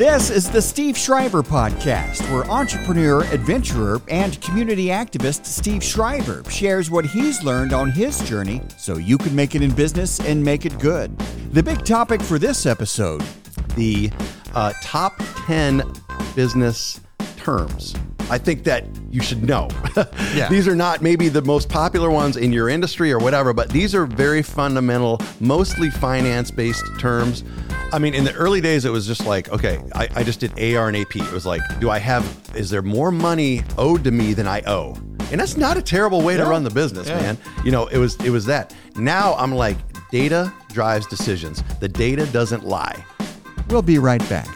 This 0.00 0.30
is 0.30 0.48
the 0.48 0.62
Steve 0.62 0.96
Shriver 0.96 1.42
Podcast, 1.42 2.22
where 2.32 2.50
entrepreneur, 2.50 3.22
adventurer, 3.34 4.00
and 4.08 4.40
community 4.40 4.86
activist 4.86 5.44
Steve 5.44 5.84
Shriver 5.84 6.42
shares 6.48 6.90
what 6.90 7.04
he's 7.04 7.44
learned 7.44 7.74
on 7.74 7.90
his 7.90 8.18
journey 8.26 8.62
so 8.78 8.96
you 8.96 9.18
can 9.18 9.36
make 9.36 9.54
it 9.54 9.60
in 9.60 9.74
business 9.74 10.18
and 10.20 10.42
make 10.42 10.64
it 10.64 10.78
good. 10.78 11.14
The 11.52 11.62
big 11.62 11.84
topic 11.84 12.22
for 12.22 12.38
this 12.38 12.64
episode 12.64 13.22
the 13.76 14.10
uh, 14.54 14.72
top 14.80 15.20
10 15.44 15.82
business 16.34 16.98
terms. 17.36 17.94
I 18.30 18.38
think 18.38 18.64
that 18.64 18.86
you 19.10 19.20
should 19.20 19.42
know. 19.42 19.68
Yeah. 20.34 20.48
these 20.48 20.68
are 20.68 20.76
not 20.76 21.02
maybe 21.02 21.28
the 21.28 21.42
most 21.42 21.68
popular 21.68 22.08
ones 22.08 22.36
in 22.36 22.52
your 22.52 22.68
industry 22.68 23.12
or 23.12 23.18
whatever, 23.18 23.52
but 23.52 23.68
these 23.68 23.96
are 23.96 24.06
very 24.06 24.42
fundamental, 24.42 25.20
mostly 25.40 25.90
finance 25.90 26.52
based 26.52 26.84
terms. 27.00 27.42
I 27.92 27.98
mean, 27.98 28.14
in 28.14 28.22
the 28.24 28.32
early 28.34 28.60
days, 28.60 28.84
it 28.84 28.90
was 28.90 29.06
just 29.06 29.26
like, 29.26 29.48
okay, 29.50 29.80
I, 29.94 30.08
I 30.14 30.22
just 30.22 30.38
did 30.40 30.52
AR 30.52 30.88
and 30.88 30.96
AP. 30.96 31.16
It 31.16 31.32
was 31.32 31.44
like, 31.44 31.60
do 31.80 31.90
I 31.90 31.98
have, 31.98 32.24
is 32.54 32.70
there 32.70 32.82
more 32.82 33.10
money 33.10 33.62
owed 33.78 34.04
to 34.04 34.10
me 34.12 34.32
than 34.32 34.46
I 34.46 34.62
owe? 34.66 34.94
And 35.32 35.40
that's 35.40 35.56
not 35.56 35.76
a 35.76 35.82
terrible 35.82 36.22
way 36.22 36.36
to 36.36 36.44
run 36.44 36.62
the 36.62 36.70
business, 36.70 37.08
Yeah. 37.08 37.20
man. 37.20 37.38
You 37.64 37.70
know, 37.72 37.86
it 37.88 37.98
was 37.98 38.16
it 38.24 38.30
was 38.30 38.44
that. 38.46 38.74
Now 38.96 39.34
I'm 39.34 39.52
like, 39.54 39.76
data 40.10 40.52
drives 40.72 41.06
decisions. 41.06 41.62
The 41.80 41.88
data 41.88 42.26
doesn't 42.26 42.64
lie. 42.64 43.04
We'll 43.68 43.82
be 43.82 43.98
right 43.98 44.26
back. 44.28 44.48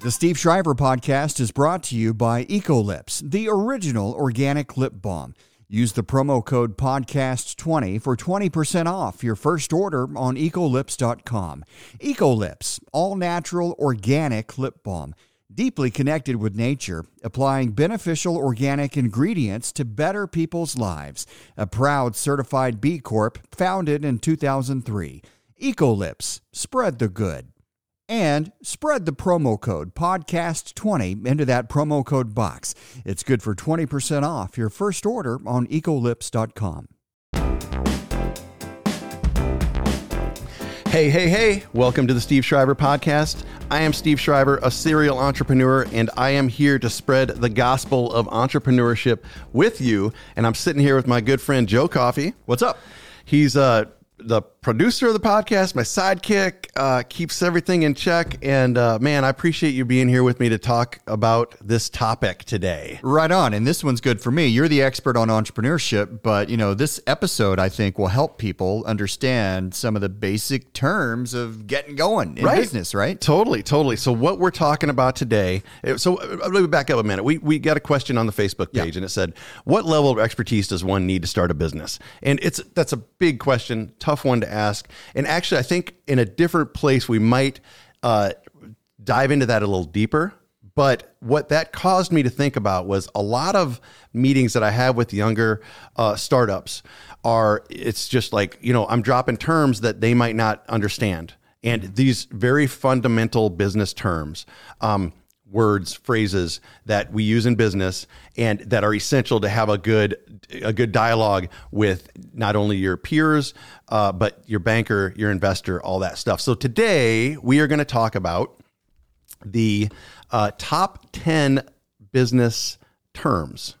The 0.00 0.10
Steve 0.12 0.38
Shriver 0.38 0.74
podcast 0.76 1.40
is 1.40 1.50
brought 1.50 1.82
to 1.84 1.96
you 1.96 2.14
by 2.14 2.44
Ecolips, 2.44 3.28
the 3.28 3.48
original 3.48 4.12
organic 4.14 4.76
lip 4.76 4.92
balm. 5.02 5.34
Use 5.68 5.94
the 5.94 6.04
promo 6.04 6.44
code 6.44 6.78
podcast20 6.78 8.00
for 8.00 8.16
20% 8.16 8.86
off 8.86 9.24
your 9.24 9.34
first 9.34 9.72
order 9.72 10.04
on 10.16 10.36
ecolips.com. 10.36 11.64
Ecolips, 11.98 12.80
all 12.92 13.16
natural 13.16 13.74
organic 13.78 14.58
lip 14.58 14.84
balm, 14.84 15.12
deeply 15.52 15.90
connected 15.90 16.36
with 16.36 16.54
nature, 16.54 17.04
applying 17.24 17.72
beneficial 17.72 18.36
organic 18.36 18.96
ingredients 18.96 19.72
to 19.72 19.84
better 19.84 20.28
people's 20.28 20.76
lives. 20.78 21.26
A 21.56 21.66
proud 21.66 22.14
certified 22.14 22.80
B 22.80 23.00
Corp 23.00 23.38
founded 23.50 24.04
in 24.04 24.20
2003. 24.20 25.20
Ecolips, 25.60 26.40
spread 26.52 27.00
the 27.00 27.08
good. 27.08 27.48
And 28.08 28.52
spread 28.62 29.04
the 29.04 29.12
promo 29.12 29.60
code 29.60 29.94
podcast20 29.94 31.26
into 31.26 31.44
that 31.44 31.68
promo 31.68 32.04
code 32.04 32.34
box. 32.34 32.74
It's 33.04 33.22
good 33.24 33.42
for 33.42 33.54
20% 33.54 34.22
off 34.22 34.56
your 34.56 34.70
first 34.70 35.04
order 35.04 35.40
on 35.44 35.66
ecolips.com. 35.66 36.88
Hey, 40.88 41.10
hey, 41.10 41.28
hey, 41.28 41.64
welcome 41.74 42.06
to 42.06 42.14
the 42.14 42.20
Steve 42.20 42.44
Shriver 42.44 42.74
podcast. 42.74 43.44
I 43.70 43.80
am 43.80 43.92
Steve 43.92 44.20
Shriver, 44.20 44.60
a 44.62 44.70
serial 44.70 45.18
entrepreneur, 45.18 45.84
and 45.92 46.08
I 46.16 46.30
am 46.30 46.48
here 46.48 46.78
to 46.78 46.88
spread 46.88 47.28
the 47.28 47.48
gospel 47.48 48.12
of 48.14 48.26
entrepreneurship 48.28 49.24
with 49.52 49.80
you. 49.80 50.12
And 50.36 50.46
I'm 50.46 50.54
sitting 50.54 50.80
here 50.80 50.94
with 50.94 51.08
my 51.08 51.20
good 51.20 51.40
friend 51.40 51.68
Joe 51.68 51.88
Coffee. 51.88 52.34
What's 52.46 52.62
up? 52.62 52.78
He's 53.24 53.56
uh, 53.56 53.86
the 54.18 54.40
producer 54.40 55.08
of 55.08 55.12
the 55.12 55.20
podcast, 55.20 55.74
my 55.74 55.82
sidekick, 55.82 56.65
uh, 56.76 57.02
keeps 57.08 57.42
everything 57.42 57.82
in 57.82 57.94
check. 57.94 58.36
And 58.42 58.76
uh, 58.78 58.98
man, 59.00 59.24
I 59.24 59.28
appreciate 59.28 59.70
you 59.70 59.84
being 59.84 60.08
here 60.08 60.22
with 60.22 60.38
me 60.40 60.48
to 60.50 60.58
talk 60.58 60.98
about 61.06 61.54
this 61.60 61.88
topic 61.88 62.44
today. 62.44 63.00
Right 63.02 63.30
on. 63.30 63.54
And 63.54 63.66
this 63.66 63.82
one's 63.82 64.00
good 64.00 64.20
for 64.20 64.30
me. 64.30 64.46
You're 64.46 64.68
the 64.68 64.82
expert 64.82 65.16
on 65.16 65.28
entrepreneurship, 65.28 66.22
but 66.22 66.48
you 66.48 66.56
know, 66.56 66.74
this 66.74 67.00
episode 67.06 67.58
I 67.58 67.68
think 67.68 67.98
will 67.98 68.08
help 68.08 68.38
people 68.38 68.84
understand 68.86 69.74
some 69.74 69.96
of 69.96 70.02
the 70.02 70.08
basic 70.08 70.72
terms 70.72 71.34
of 71.34 71.66
getting 71.66 71.96
going 71.96 72.36
in 72.38 72.44
Right. 72.44 72.58
business, 72.58 72.94
right? 72.94 73.20
Totally, 73.20 73.62
totally. 73.62 73.96
So 73.96 74.12
what 74.12 74.38
we're 74.38 74.50
talking 74.50 74.90
about 74.90 75.16
today. 75.16 75.62
So 75.96 76.16
uh, 76.16 76.48
let 76.50 76.60
me 76.60 76.66
back 76.66 76.90
up 76.90 76.98
a 76.98 77.02
minute. 77.02 77.22
We 77.24 77.38
we 77.38 77.58
got 77.58 77.76
a 77.76 77.80
question 77.80 78.18
on 78.18 78.26
the 78.26 78.32
Facebook 78.32 78.68
Yeah. 78.72 78.84
page, 78.84 78.96
and 78.96 79.04
it 79.04 79.08
said, 79.08 79.32
"What 79.64 79.84
level 79.84 80.10
of 80.10 80.18
expertise 80.18 80.68
does 80.68 80.84
one 80.84 81.06
need 81.06 81.22
to 81.22 81.28
start 81.28 81.50
a 81.50 81.54
business?" 81.54 81.98
And 82.22 82.38
it's 82.42 82.60
that's 82.74 82.92
a 82.92 82.96
big 82.98 83.38
question, 83.38 83.92
tough 83.98 84.24
one 84.24 84.40
to 84.42 84.52
ask. 84.52 84.88
And 85.14 85.26
actually, 85.26 85.58
I 85.58 85.62
think 85.62 85.94
in 86.06 86.18
a 86.18 86.24
different 86.24 86.65
place 86.66 87.08
we 87.08 87.18
might 87.18 87.60
uh, 88.02 88.32
dive 89.02 89.30
into 89.30 89.46
that 89.46 89.62
a 89.62 89.66
little 89.66 89.84
deeper. 89.84 90.34
But 90.74 91.16
what 91.20 91.48
that 91.48 91.72
caused 91.72 92.12
me 92.12 92.22
to 92.22 92.28
think 92.30 92.54
about 92.54 92.86
was 92.86 93.08
a 93.14 93.22
lot 93.22 93.56
of 93.56 93.80
meetings 94.12 94.52
that 94.52 94.62
I 94.62 94.70
have 94.70 94.94
with 94.94 95.12
younger 95.12 95.62
uh, 95.96 96.16
startups 96.16 96.82
are 97.24 97.64
it's 97.70 98.08
just 98.08 98.32
like 98.32 98.58
you 98.60 98.72
know 98.72 98.86
I'm 98.86 99.02
dropping 99.02 99.38
terms 99.38 99.80
that 99.80 100.00
they 100.02 100.12
might 100.12 100.36
not 100.36 100.64
understand, 100.68 101.34
and 101.64 101.96
these 101.96 102.24
very 102.26 102.66
fundamental 102.66 103.48
business 103.48 103.94
terms. 103.94 104.44
Um, 104.82 105.14
words 105.50 105.94
phrases 105.94 106.60
that 106.86 107.12
we 107.12 107.22
use 107.22 107.46
in 107.46 107.54
business 107.54 108.06
and 108.36 108.60
that 108.60 108.82
are 108.82 108.94
essential 108.94 109.40
to 109.40 109.48
have 109.48 109.68
a 109.68 109.78
good 109.78 110.16
a 110.50 110.72
good 110.72 110.92
dialogue 110.92 111.48
with 111.70 112.10
not 112.34 112.56
only 112.56 112.76
your 112.76 112.96
peers 112.96 113.54
uh, 113.88 114.10
but 114.10 114.42
your 114.46 114.60
banker 114.60 115.14
your 115.16 115.30
investor 115.30 115.80
all 115.82 116.00
that 116.00 116.18
stuff 116.18 116.40
so 116.40 116.54
today 116.54 117.36
we 117.36 117.60
are 117.60 117.66
going 117.68 117.78
to 117.78 117.84
talk 117.84 118.16
about 118.16 118.56
the 119.44 119.88
uh, 120.30 120.50
top 120.58 121.06
10 121.12 121.62
business 122.12 122.78
terms. 123.14 123.76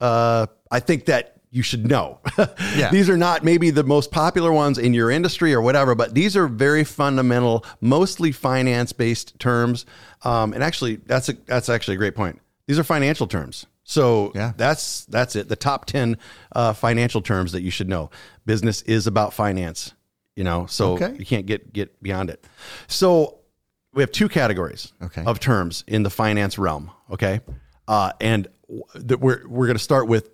Uh, 0.00 0.46
I 0.70 0.80
think 0.80 1.06
that 1.06 1.39
you 1.50 1.62
should 1.62 1.86
know. 1.86 2.20
Yeah. 2.76 2.90
these 2.90 3.10
are 3.10 3.16
not 3.16 3.42
maybe 3.44 3.70
the 3.70 3.82
most 3.84 4.10
popular 4.12 4.52
ones 4.52 4.78
in 4.78 4.94
your 4.94 5.10
industry 5.10 5.52
or 5.52 5.60
whatever, 5.60 5.94
but 5.94 6.14
these 6.14 6.36
are 6.36 6.46
very 6.46 6.84
fundamental, 6.84 7.64
mostly 7.80 8.30
finance 8.32 8.92
based 8.92 9.38
terms. 9.38 9.86
Um, 10.22 10.52
and 10.52 10.62
actually, 10.62 10.96
that's 10.96 11.28
a, 11.28 11.32
that's 11.46 11.68
actually 11.68 11.94
a 11.94 11.98
great 11.98 12.14
point. 12.14 12.40
These 12.66 12.78
are 12.78 12.84
financial 12.84 13.26
terms. 13.26 13.66
So 13.82 14.30
Yeah. 14.34 14.52
that's 14.56 15.04
that's 15.06 15.34
it. 15.34 15.48
The 15.48 15.56
top 15.56 15.86
ten 15.86 16.16
uh, 16.52 16.72
financial 16.74 17.20
terms 17.22 17.52
that 17.52 17.62
you 17.62 17.70
should 17.72 17.88
know. 17.88 18.10
Business 18.46 18.82
is 18.82 19.06
about 19.08 19.34
finance. 19.34 19.92
You 20.36 20.44
know, 20.44 20.66
so 20.66 20.92
Okay. 20.92 21.16
you 21.18 21.26
can't 21.26 21.44
get 21.46 21.72
get 21.72 22.00
beyond 22.02 22.30
it. 22.30 22.46
So 22.86 23.40
we 23.92 24.02
have 24.02 24.12
two 24.12 24.28
categories 24.28 24.92
Okay. 25.02 25.24
of 25.26 25.40
terms 25.40 25.82
in 25.88 26.04
the 26.04 26.10
finance 26.10 26.56
realm. 26.58 26.92
Okay, 27.10 27.40
uh, 27.88 28.12
and 28.20 28.46
that 28.94 29.18
we're 29.20 29.42
we're 29.48 29.66
going 29.66 29.76
to 29.76 29.82
start 29.82 30.06
with 30.06 30.30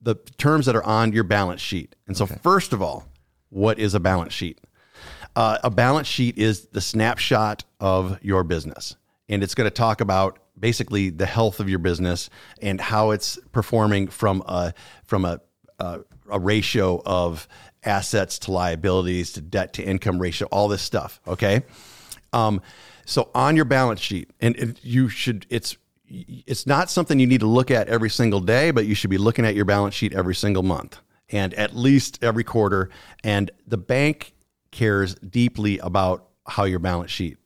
the 0.00 0.14
terms 0.38 0.66
that 0.66 0.76
are 0.76 0.84
on 0.84 1.12
your 1.12 1.24
balance 1.24 1.60
sheet. 1.60 1.94
And 2.06 2.16
so, 2.16 2.26
first 2.26 2.72
of 2.72 2.80
all, 2.80 3.06
what 3.50 3.78
is 3.78 3.94
a 3.94 4.00
balance 4.00 4.32
sheet? 4.32 4.60
Uh, 5.36 5.58
a 5.62 5.70
balance 5.70 6.08
sheet 6.08 6.38
is 6.38 6.66
the 6.66 6.80
snapshot 6.80 7.64
of 7.78 8.18
your 8.22 8.42
business, 8.42 8.96
and 9.28 9.42
it's 9.42 9.54
going 9.54 9.66
to 9.66 9.74
talk 9.74 10.00
about 10.00 10.38
basically 10.58 11.10
the 11.10 11.26
health 11.26 11.60
of 11.60 11.68
your 11.68 11.78
business 11.78 12.28
and 12.60 12.80
how 12.80 13.10
it's 13.10 13.38
performing 13.52 14.08
from 14.08 14.42
a 14.46 14.74
from 15.04 15.24
a 15.24 15.40
a, 15.78 16.00
a 16.30 16.38
ratio 16.38 17.02
of 17.06 17.48
assets 17.84 18.38
to 18.40 18.50
liabilities 18.50 19.32
to 19.32 19.40
debt 19.40 19.72
to 19.74 19.82
income 19.82 20.20
ratio, 20.20 20.46
all 20.50 20.68
this 20.68 20.82
stuff. 20.82 21.20
Okay, 21.26 21.62
um, 22.32 22.60
so 23.06 23.30
on 23.34 23.56
your 23.56 23.64
balance 23.64 24.00
sheet, 24.00 24.30
and 24.40 24.56
it, 24.56 24.84
you 24.84 25.08
should 25.08 25.46
it's 25.48 25.76
it's 26.10 26.66
not 26.66 26.90
something 26.90 27.18
you 27.18 27.26
need 27.26 27.40
to 27.40 27.46
look 27.46 27.70
at 27.70 27.88
every 27.88 28.10
single 28.10 28.40
day, 28.40 28.70
but 28.70 28.86
you 28.86 28.94
should 28.94 29.10
be 29.10 29.18
looking 29.18 29.46
at 29.46 29.54
your 29.54 29.64
balance 29.64 29.94
sheet 29.94 30.12
every 30.12 30.34
single 30.34 30.62
month 30.62 30.98
and 31.30 31.54
at 31.54 31.74
least 31.76 32.22
every 32.22 32.44
quarter. 32.44 32.90
And 33.22 33.50
the 33.66 33.78
bank 33.78 34.34
cares 34.70 35.14
deeply 35.16 35.78
about 35.78 36.28
how 36.46 36.64
your 36.64 36.80
balance 36.80 37.10
sheet 37.10 37.38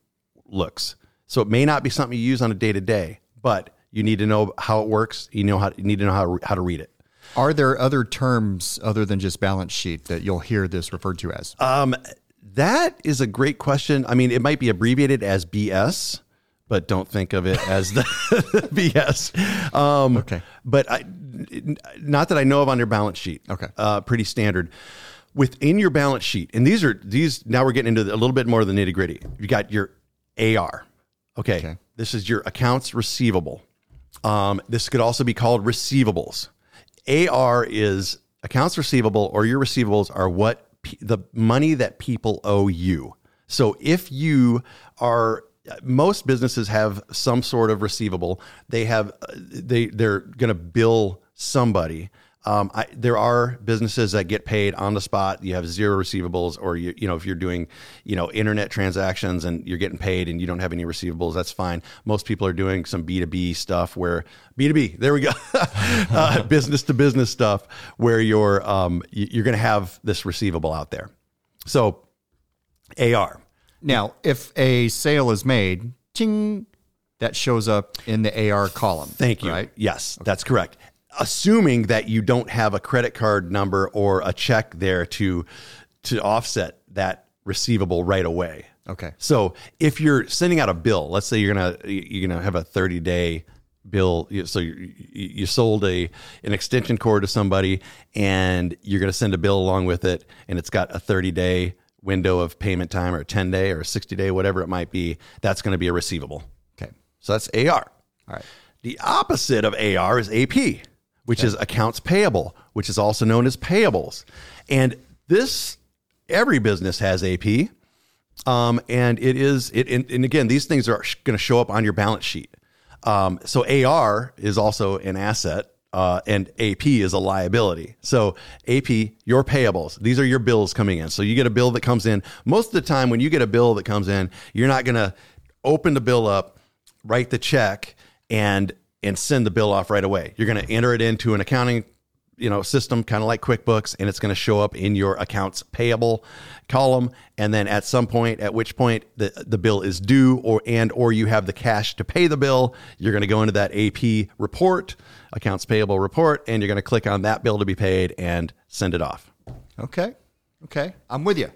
looks. 0.46 0.96
So 1.26 1.40
it 1.40 1.48
may 1.48 1.64
not 1.64 1.82
be 1.82 1.90
something 1.90 2.18
you 2.18 2.24
use 2.24 2.42
on 2.42 2.50
a 2.50 2.54
day 2.54 2.72
to 2.72 2.80
day, 2.80 3.20
but 3.40 3.70
you 3.90 4.02
need 4.02 4.18
to 4.18 4.26
know 4.26 4.52
how 4.58 4.82
it 4.82 4.88
works. 4.88 5.28
You 5.32 5.44
know 5.44 5.58
how 5.58 5.72
you 5.76 5.84
need 5.84 5.98
to 5.98 6.06
know 6.06 6.12
how 6.12 6.38
to, 6.38 6.46
how 6.46 6.54
to 6.54 6.60
read 6.60 6.80
it. 6.80 6.90
Are 7.36 7.52
there 7.52 7.78
other 7.78 8.04
terms 8.04 8.78
other 8.82 9.04
than 9.04 9.18
just 9.18 9.40
balance 9.40 9.72
sheet 9.72 10.06
that 10.06 10.22
you'll 10.22 10.40
hear 10.40 10.68
this 10.68 10.92
referred 10.92 11.18
to 11.20 11.32
as? 11.32 11.56
Um, 11.58 11.94
that 12.54 13.00
is 13.04 13.20
a 13.20 13.26
great 13.26 13.58
question. 13.58 14.04
I 14.06 14.14
mean, 14.14 14.30
it 14.30 14.42
might 14.42 14.60
be 14.60 14.68
abbreviated 14.68 15.22
as 15.22 15.46
BS, 15.46 16.20
but 16.68 16.88
don't 16.88 17.08
think 17.08 17.32
of 17.32 17.46
it 17.46 17.58
as 17.68 17.92
the 17.92 18.02
BS. 18.72 19.74
Um, 19.74 20.16
Okay. 20.18 20.42
But 20.64 20.90
I, 20.90 21.04
not 22.00 22.28
that 22.30 22.38
I 22.38 22.44
know 22.44 22.62
of 22.62 22.68
on 22.68 22.78
your 22.78 22.86
balance 22.86 23.18
sheet. 23.18 23.42
Okay. 23.50 23.66
Uh, 23.76 24.00
pretty 24.00 24.24
standard. 24.24 24.70
Within 25.34 25.78
your 25.80 25.90
balance 25.90 26.22
sheet, 26.22 26.50
and 26.54 26.64
these 26.66 26.84
are 26.84 27.00
these. 27.04 27.44
Now 27.44 27.64
we're 27.64 27.72
getting 27.72 27.96
into 27.96 28.02
a 28.02 28.14
little 28.14 28.32
bit 28.32 28.46
more 28.46 28.60
of 28.60 28.68
the 28.68 28.72
nitty 28.72 28.94
gritty. 28.94 29.20
You 29.38 29.48
got 29.48 29.72
your 29.72 29.90
AR. 30.38 30.86
Okay. 31.36 31.58
Okay. 31.58 31.76
This 31.96 32.14
is 32.14 32.28
your 32.28 32.42
accounts 32.46 32.94
receivable. 32.94 33.60
Um, 34.22 34.60
this 34.68 34.88
could 34.88 35.00
also 35.00 35.24
be 35.24 35.34
called 35.34 35.64
receivables. 35.64 36.50
AR 37.08 37.64
is 37.68 38.18
accounts 38.44 38.78
receivable 38.78 39.28
or 39.32 39.44
your 39.44 39.58
receivables 39.60 40.08
are 40.14 40.28
what 40.28 40.68
pe- 40.82 40.96
the 41.00 41.18
money 41.32 41.74
that 41.74 41.98
people 41.98 42.40
owe 42.44 42.68
you. 42.68 43.16
So 43.48 43.76
if 43.80 44.12
you 44.12 44.62
are 44.98 45.42
most 45.82 46.26
businesses 46.26 46.68
have 46.68 47.02
some 47.10 47.42
sort 47.42 47.70
of 47.70 47.82
receivable. 47.82 48.40
They 48.68 48.84
have 48.84 49.12
they 49.34 49.86
they're 49.86 50.20
going 50.20 50.48
to 50.48 50.54
bill 50.54 51.22
somebody 51.34 52.10
Um, 52.46 52.70
I, 52.74 52.86
there 52.92 53.16
are 53.16 53.58
businesses 53.64 54.12
that 54.12 54.24
get 54.24 54.44
paid 54.44 54.74
on 54.74 54.92
the 54.92 55.00
spot. 55.00 55.42
You 55.42 55.54
have 55.54 55.66
zero 55.66 55.96
receivables, 55.96 56.58
or 56.60 56.76
you, 56.76 56.92
you 56.96 57.08
know, 57.08 57.16
if 57.16 57.24
you're 57.24 57.34
doing, 57.34 57.68
you 58.04 58.16
know, 58.16 58.30
internet 58.32 58.70
transactions 58.70 59.46
and 59.46 59.66
you're 59.66 59.78
getting 59.78 59.96
paid 59.96 60.28
and 60.28 60.40
you 60.40 60.46
don't 60.46 60.58
have 60.58 60.72
any 60.72 60.84
receivables, 60.84 61.32
that's 61.34 61.50
fine. 61.50 61.82
Most 62.04 62.26
people 62.26 62.46
are 62.46 62.52
doing 62.52 62.84
some 62.84 63.04
B2B 63.06 63.56
stuff 63.56 63.96
where 63.96 64.24
B2B, 64.58 64.98
there 64.98 65.14
we 65.14 65.20
go, 65.20 65.30
uh, 65.54 66.42
business 66.42 66.82
to 66.82 66.94
business 66.94 67.30
stuff 67.30 67.66
where 67.96 68.20
you're, 68.20 68.62
um, 68.68 69.02
you're 69.10 69.44
going 69.44 69.56
to 69.56 69.58
have 69.62 69.98
this 70.04 70.26
receivable 70.26 70.74
out 70.74 70.90
there. 70.90 71.08
So 71.64 72.06
AR. 72.98 73.40
Now, 73.84 74.14
if 74.22 74.50
a 74.56 74.88
sale 74.88 75.30
is 75.30 75.44
made, 75.44 75.92
ching, 76.14 76.66
that 77.18 77.36
shows 77.36 77.68
up 77.68 77.98
in 78.06 78.22
the 78.22 78.50
AR 78.50 78.68
column. 78.70 79.10
Thank 79.10 79.42
you. 79.44 79.50
Right? 79.50 79.70
Yes, 79.76 80.16
okay. 80.18 80.24
that's 80.24 80.42
correct. 80.42 80.78
Assuming 81.20 81.82
that 81.82 82.08
you 82.08 82.22
don't 82.22 82.48
have 82.48 82.72
a 82.72 82.80
credit 82.80 83.14
card 83.14 83.52
number 83.52 83.88
or 83.88 84.22
a 84.24 84.32
check 84.32 84.74
there 84.74 85.06
to 85.06 85.44
to 86.04 86.20
offset 86.22 86.80
that 86.92 87.28
receivable 87.44 88.04
right 88.04 88.24
away. 88.24 88.66
Okay. 88.88 89.12
So 89.18 89.54
if 89.78 90.00
you're 90.00 90.26
sending 90.28 90.60
out 90.60 90.68
a 90.68 90.74
bill, 90.74 91.08
let's 91.10 91.26
say 91.26 91.38
you're 91.38 91.54
gonna 91.54 91.76
you're 91.84 92.26
gonna 92.26 92.42
have 92.42 92.54
a 92.54 92.64
30 92.64 93.00
day 93.00 93.44
bill. 93.88 94.28
So 94.46 94.60
you, 94.60 94.92
you 95.12 95.46
sold 95.46 95.84
a 95.84 96.10
an 96.42 96.52
extension 96.54 96.96
cord 96.96 97.22
to 97.22 97.28
somebody, 97.28 97.80
and 98.14 98.74
you're 98.82 99.00
gonna 99.00 99.12
send 99.12 99.34
a 99.34 99.38
bill 99.38 99.58
along 99.58 99.84
with 99.84 100.04
it, 100.04 100.24
and 100.48 100.58
it's 100.58 100.70
got 100.70 100.94
a 100.94 100.98
30 100.98 101.32
day 101.32 101.74
window 102.04 102.38
of 102.38 102.58
payment 102.58 102.90
time 102.90 103.14
or 103.14 103.20
a 103.20 103.24
10 103.24 103.50
day 103.50 103.70
or 103.70 103.80
a 103.80 103.84
60 103.84 104.14
day, 104.14 104.30
whatever 104.30 104.62
it 104.62 104.68
might 104.68 104.90
be. 104.90 105.18
That's 105.40 105.62
going 105.62 105.72
to 105.72 105.78
be 105.78 105.88
a 105.88 105.92
receivable. 105.92 106.44
Okay. 106.80 106.92
So 107.20 107.32
that's 107.32 107.48
AR. 107.48 107.90
All 108.28 108.34
right. 108.34 108.44
The 108.82 108.98
opposite 109.02 109.64
of 109.64 109.74
AR 109.74 110.18
is 110.18 110.30
AP, 110.30 110.82
which 111.24 111.40
okay. 111.40 111.48
is 111.48 111.54
accounts 111.54 112.00
payable, 112.00 112.54
which 112.74 112.88
is 112.88 112.98
also 112.98 113.24
known 113.24 113.46
as 113.46 113.56
payables. 113.56 114.24
And 114.68 114.96
this, 115.26 115.78
every 116.28 116.58
business 116.58 116.98
has 116.98 117.24
AP. 117.24 117.70
Um, 118.46 118.80
and 118.88 119.18
it 119.18 119.36
is, 119.36 119.70
it, 119.70 119.88
and, 119.88 120.10
and 120.10 120.24
again, 120.24 120.48
these 120.48 120.66
things 120.66 120.88
are 120.88 121.02
going 121.24 121.34
to 121.34 121.42
show 121.42 121.60
up 121.60 121.70
on 121.70 121.82
your 121.82 121.94
balance 121.94 122.24
sheet. 122.24 122.54
Um, 123.04 123.38
so 123.44 123.64
AR 123.66 124.34
is 124.36 124.58
also 124.58 124.98
an 124.98 125.16
asset 125.16 125.73
uh, 125.94 126.20
and 126.26 126.50
AP 126.58 126.86
is 126.86 127.12
a 127.12 127.18
liability. 127.20 127.94
So 128.00 128.34
AP, 128.66 128.90
your 129.24 129.44
payables, 129.44 129.96
these 130.00 130.18
are 130.18 130.24
your 130.24 130.40
bills 130.40 130.74
coming 130.74 130.98
in. 130.98 131.08
So 131.08 131.22
you 131.22 131.36
get 131.36 131.46
a 131.46 131.50
bill 131.50 131.70
that 131.70 131.82
comes 131.82 132.04
in. 132.04 132.20
Most 132.44 132.66
of 132.66 132.72
the 132.72 132.80
time, 132.82 133.10
when 133.10 133.20
you 133.20 133.30
get 133.30 133.42
a 133.42 133.46
bill 133.46 133.74
that 133.74 133.84
comes 133.84 134.08
in, 134.08 134.28
you're 134.52 134.66
not 134.66 134.84
going 134.84 134.96
to 134.96 135.14
open 135.62 135.94
the 135.94 136.00
bill 136.00 136.26
up, 136.26 136.58
write 137.04 137.30
the 137.30 137.38
check, 137.38 137.94
and 138.28 138.72
and 139.04 139.16
send 139.16 139.46
the 139.46 139.52
bill 139.52 139.72
off 139.72 139.88
right 139.88 140.02
away. 140.02 140.34
You're 140.36 140.46
going 140.46 140.66
to 140.66 140.72
enter 140.72 140.94
it 140.94 141.02
into 141.02 141.34
an 141.34 141.40
accounting 141.40 141.84
you 142.36 142.50
know 142.50 142.62
system 142.62 143.04
kind 143.04 143.22
of 143.22 143.26
like 143.26 143.40
quickbooks 143.40 143.94
and 143.98 144.08
it's 144.08 144.18
going 144.18 144.30
to 144.30 144.34
show 144.34 144.60
up 144.60 144.76
in 144.76 144.96
your 144.96 145.14
accounts 145.16 145.62
payable 145.62 146.24
column 146.68 147.10
and 147.38 147.52
then 147.52 147.66
at 147.68 147.84
some 147.84 148.06
point 148.06 148.40
at 148.40 148.52
which 148.52 148.76
point 148.76 149.04
the, 149.16 149.32
the 149.46 149.58
bill 149.58 149.82
is 149.82 150.00
due 150.00 150.38
or 150.38 150.62
and 150.66 150.92
or 150.92 151.12
you 151.12 151.26
have 151.26 151.46
the 151.46 151.52
cash 151.52 151.96
to 151.96 152.04
pay 152.04 152.26
the 152.26 152.36
bill 152.36 152.74
you're 152.98 153.12
going 153.12 153.22
to 153.22 153.26
go 153.26 153.42
into 153.42 153.52
that 153.52 153.74
ap 153.74 154.28
report 154.38 154.96
accounts 155.32 155.64
payable 155.64 155.98
report 155.98 156.44
and 156.48 156.62
you're 156.62 156.68
going 156.68 156.76
to 156.76 156.82
click 156.82 157.06
on 157.06 157.22
that 157.22 157.42
bill 157.42 157.58
to 157.58 157.64
be 157.64 157.74
paid 157.74 158.14
and 158.18 158.52
send 158.68 158.94
it 158.94 159.02
off 159.02 159.32
okay 159.78 160.14
okay 160.64 160.94
i'm 161.10 161.24
with 161.24 161.38
you 161.38 161.50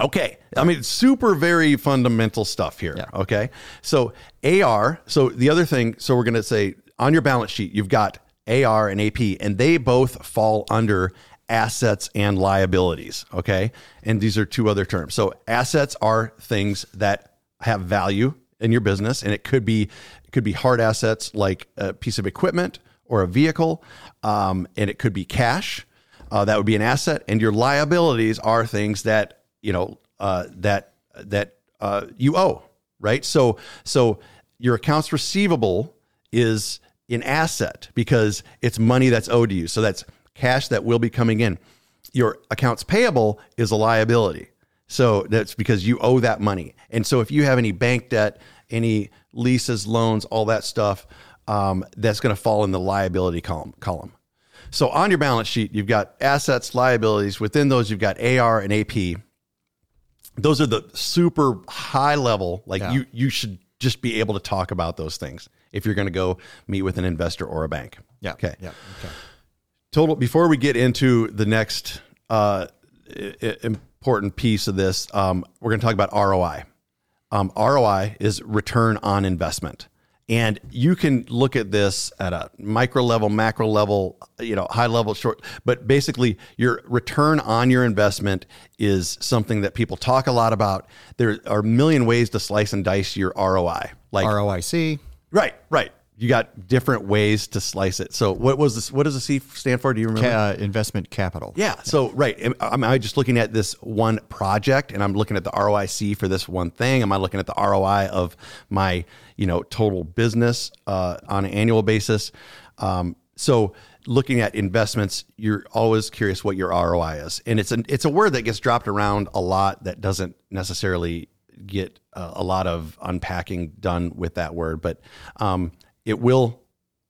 Okay. 0.00 0.38
I 0.56 0.64
mean, 0.64 0.82
super, 0.82 1.34
very 1.34 1.76
fundamental 1.76 2.44
stuff 2.44 2.78
here. 2.78 2.94
Yeah. 2.96 3.06
Okay. 3.12 3.50
So, 3.82 4.12
AR, 4.44 5.00
so 5.06 5.28
the 5.28 5.50
other 5.50 5.64
thing, 5.64 5.96
so 5.98 6.16
we're 6.16 6.24
going 6.24 6.34
to 6.34 6.42
say 6.42 6.76
on 6.98 7.12
your 7.12 7.22
balance 7.22 7.50
sheet, 7.50 7.72
you've 7.72 7.88
got 7.88 8.18
AR 8.48 8.88
and 8.88 9.00
AP, 9.00 9.20
and 9.40 9.58
they 9.58 9.76
both 9.76 10.24
fall 10.24 10.66
under 10.70 11.12
assets 11.48 12.10
and 12.14 12.38
liabilities. 12.38 13.24
Okay. 13.32 13.72
And 14.02 14.20
these 14.20 14.36
are 14.36 14.44
two 14.44 14.68
other 14.68 14.84
terms. 14.84 15.14
So 15.14 15.34
assets 15.46 15.96
are 16.02 16.32
things 16.40 16.84
that 16.94 17.38
have 17.60 17.82
value 17.82 18.34
in 18.60 18.72
your 18.72 18.80
business, 18.80 19.22
and 19.22 19.32
it 19.32 19.44
could 19.44 19.64
be 19.64 19.82
it 20.24 20.32
could 20.32 20.44
be 20.44 20.52
hard 20.52 20.80
assets 20.80 21.34
like 21.34 21.68
a 21.76 21.92
piece 21.92 22.18
of 22.18 22.26
equipment 22.26 22.78
or 23.04 23.22
a 23.22 23.26
vehicle, 23.26 23.82
um, 24.22 24.68
and 24.76 24.90
it 24.90 24.98
could 24.98 25.12
be 25.12 25.24
cash. 25.24 25.86
Uh, 26.30 26.44
that 26.44 26.56
would 26.56 26.66
be 26.66 26.76
an 26.76 26.82
asset, 26.82 27.22
and 27.28 27.40
your 27.40 27.52
liabilities 27.52 28.38
are 28.38 28.66
things 28.66 29.04
that 29.04 29.42
you 29.62 29.72
know 29.72 29.98
uh, 30.20 30.44
that 30.56 30.94
that 31.14 31.54
uh, 31.80 32.06
you 32.16 32.36
owe, 32.36 32.62
right? 33.00 33.24
So 33.24 33.58
so 33.84 34.18
your 34.58 34.74
accounts 34.74 35.12
receivable 35.12 35.94
is 36.32 36.80
an 37.08 37.22
asset 37.22 37.88
because 37.94 38.42
it's 38.62 38.78
money 38.78 39.08
that's 39.08 39.28
owed 39.28 39.50
to 39.50 39.54
you. 39.54 39.66
So 39.66 39.80
that's 39.80 40.04
cash 40.34 40.68
that 40.68 40.84
will 40.84 40.98
be 40.98 41.10
coming 41.10 41.40
in. 41.40 41.58
Your 42.12 42.38
accounts 42.50 42.82
payable 42.82 43.40
is 43.56 43.70
a 43.70 43.76
liability. 43.76 44.48
So 44.86 45.26
that's 45.28 45.54
because 45.54 45.86
you 45.86 45.98
owe 45.98 46.20
that 46.20 46.40
money. 46.40 46.74
And 46.90 47.06
so 47.06 47.20
if 47.20 47.30
you 47.30 47.44
have 47.44 47.58
any 47.58 47.72
bank 47.72 48.08
debt, 48.08 48.40
any 48.70 49.10
leases, 49.32 49.86
loans, 49.86 50.24
all 50.26 50.46
that 50.46 50.64
stuff, 50.64 51.06
um, 51.46 51.84
that's 51.96 52.20
going 52.20 52.34
to 52.34 52.40
fall 52.40 52.64
in 52.64 52.72
the 52.72 52.80
liability 52.80 53.40
column. 53.40 53.74
column. 53.80 54.12
So 54.70 54.88
on 54.88 55.10
your 55.10 55.18
balance 55.18 55.48
sheet, 55.48 55.74
you've 55.74 55.86
got 55.86 56.14
assets, 56.20 56.74
liabilities. 56.74 57.40
Within 57.40 57.68
those, 57.68 57.90
you've 57.90 58.00
got 58.00 58.22
AR 58.22 58.60
and 58.60 58.72
AP. 58.72 59.20
Those 60.36 60.60
are 60.60 60.66
the 60.66 60.88
super 60.94 61.58
high 61.68 62.14
level. 62.14 62.62
Like 62.66 62.80
yeah. 62.80 62.92
you, 62.92 63.06
you 63.12 63.30
should 63.30 63.58
just 63.78 64.02
be 64.02 64.20
able 64.20 64.34
to 64.34 64.40
talk 64.40 64.70
about 64.70 64.96
those 64.96 65.16
things 65.16 65.48
if 65.72 65.84
you're 65.84 65.94
going 65.94 66.06
to 66.06 66.12
go 66.12 66.38
meet 66.66 66.82
with 66.82 66.98
an 66.98 67.04
investor 67.04 67.46
or 67.46 67.64
a 67.64 67.68
bank. 67.68 67.98
Yeah. 68.20 68.32
Okay. 68.32 68.54
Yeah. 68.60 68.72
Okay. 68.98 69.12
Total. 69.92 70.16
Before 70.16 70.48
we 70.48 70.56
get 70.56 70.76
into 70.76 71.28
the 71.28 71.46
next 71.46 72.00
uh, 72.28 72.66
important 73.62 74.36
piece 74.36 74.68
of 74.68 74.76
this, 74.76 75.08
um, 75.14 75.44
we're 75.60 75.70
going 75.70 75.80
to 75.80 75.86
talk 75.86 75.94
about 75.94 76.12
ROI. 76.12 76.64
Um, 77.30 77.52
ROI 77.56 78.16
is 78.20 78.42
return 78.42 78.98
on 79.02 79.24
investment. 79.24 79.87
And 80.28 80.60
you 80.70 80.94
can 80.94 81.24
look 81.28 81.56
at 81.56 81.70
this 81.70 82.12
at 82.20 82.34
a 82.34 82.50
micro 82.58 83.02
level, 83.02 83.30
macro 83.30 83.66
level, 83.66 84.18
you 84.38 84.54
know, 84.54 84.66
high 84.70 84.86
level, 84.86 85.14
short, 85.14 85.42
but 85.64 85.86
basically 85.86 86.36
your 86.58 86.82
return 86.84 87.40
on 87.40 87.70
your 87.70 87.84
investment 87.84 88.44
is 88.78 89.16
something 89.20 89.62
that 89.62 89.74
people 89.74 89.96
talk 89.96 90.26
a 90.26 90.32
lot 90.32 90.52
about. 90.52 90.86
There 91.16 91.40
are 91.46 91.60
a 91.60 91.64
million 91.64 92.04
ways 92.04 92.28
to 92.30 92.40
slice 92.40 92.74
and 92.74 92.84
dice 92.84 93.16
your 93.16 93.32
ROI. 93.36 93.92
Like 94.12 94.26
ROIC. 94.26 94.98
Right, 95.30 95.54
right. 95.70 95.92
You 96.20 96.28
got 96.28 96.66
different 96.66 97.04
ways 97.04 97.46
to 97.48 97.60
slice 97.60 98.00
it. 98.00 98.12
So 98.12 98.32
what 98.32 98.58
was 98.58 98.74
this? 98.74 98.90
What 98.90 99.04
does 99.04 99.14
the 99.14 99.20
C 99.20 99.38
stand 99.38 99.80
for? 99.80 99.94
Do 99.94 100.00
you 100.00 100.08
remember? 100.08 100.28
Ca- 100.28 100.36
uh, 100.36 100.56
investment 100.58 101.10
capital. 101.10 101.52
Yeah. 101.56 101.80
So 101.82 102.10
right. 102.10 102.36
Am, 102.40 102.54
am 102.60 102.82
I 102.82 102.98
just 102.98 103.16
looking 103.16 103.38
at 103.38 103.52
this 103.52 103.74
one 103.74 104.18
project 104.28 104.90
and 104.90 105.02
I'm 105.02 105.12
looking 105.12 105.36
at 105.36 105.44
the 105.44 105.52
ROIC 105.52 106.16
for 106.16 106.26
this 106.26 106.48
one 106.48 106.72
thing? 106.72 107.02
Am 107.02 107.12
I 107.12 107.18
looking 107.18 107.38
at 107.38 107.46
the 107.46 107.54
ROI 107.56 108.08
of 108.10 108.36
my 108.68 109.04
you 109.36 109.46
know 109.46 109.62
total 109.62 110.02
business 110.02 110.72
uh, 110.88 111.18
on 111.28 111.44
an 111.44 111.52
annual 111.52 111.84
basis? 111.84 112.32
Um, 112.78 113.14
so 113.36 113.74
looking 114.08 114.40
at 114.40 114.56
investments, 114.56 115.24
you're 115.36 115.64
always 115.70 116.10
curious 116.10 116.42
what 116.42 116.56
your 116.56 116.70
ROI 116.70 117.22
is, 117.24 117.40
and 117.46 117.60
it's 117.60 117.70
an 117.70 117.86
it's 117.88 118.04
a 118.04 118.10
word 118.10 118.32
that 118.32 118.42
gets 118.42 118.58
dropped 118.58 118.88
around 118.88 119.28
a 119.34 119.40
lot 119.40 119.84
that 119.84 120.00
doesn't 120.00 120.34
necessarily 120.50 121.28
get 121.64 122.00
a, 122.12 122.32
a 122.36 122.42
lot 122.42 122.66
of 122.66 122.98
unpacking 123.02 123.72
done 123.78 124.12
with 124.14 124.34
that 124.34 124.54
word, 124.54 124.80
but 124.80 125.00
um, 125.36 125.72
it 126.08 126.18
will 126.18 126.58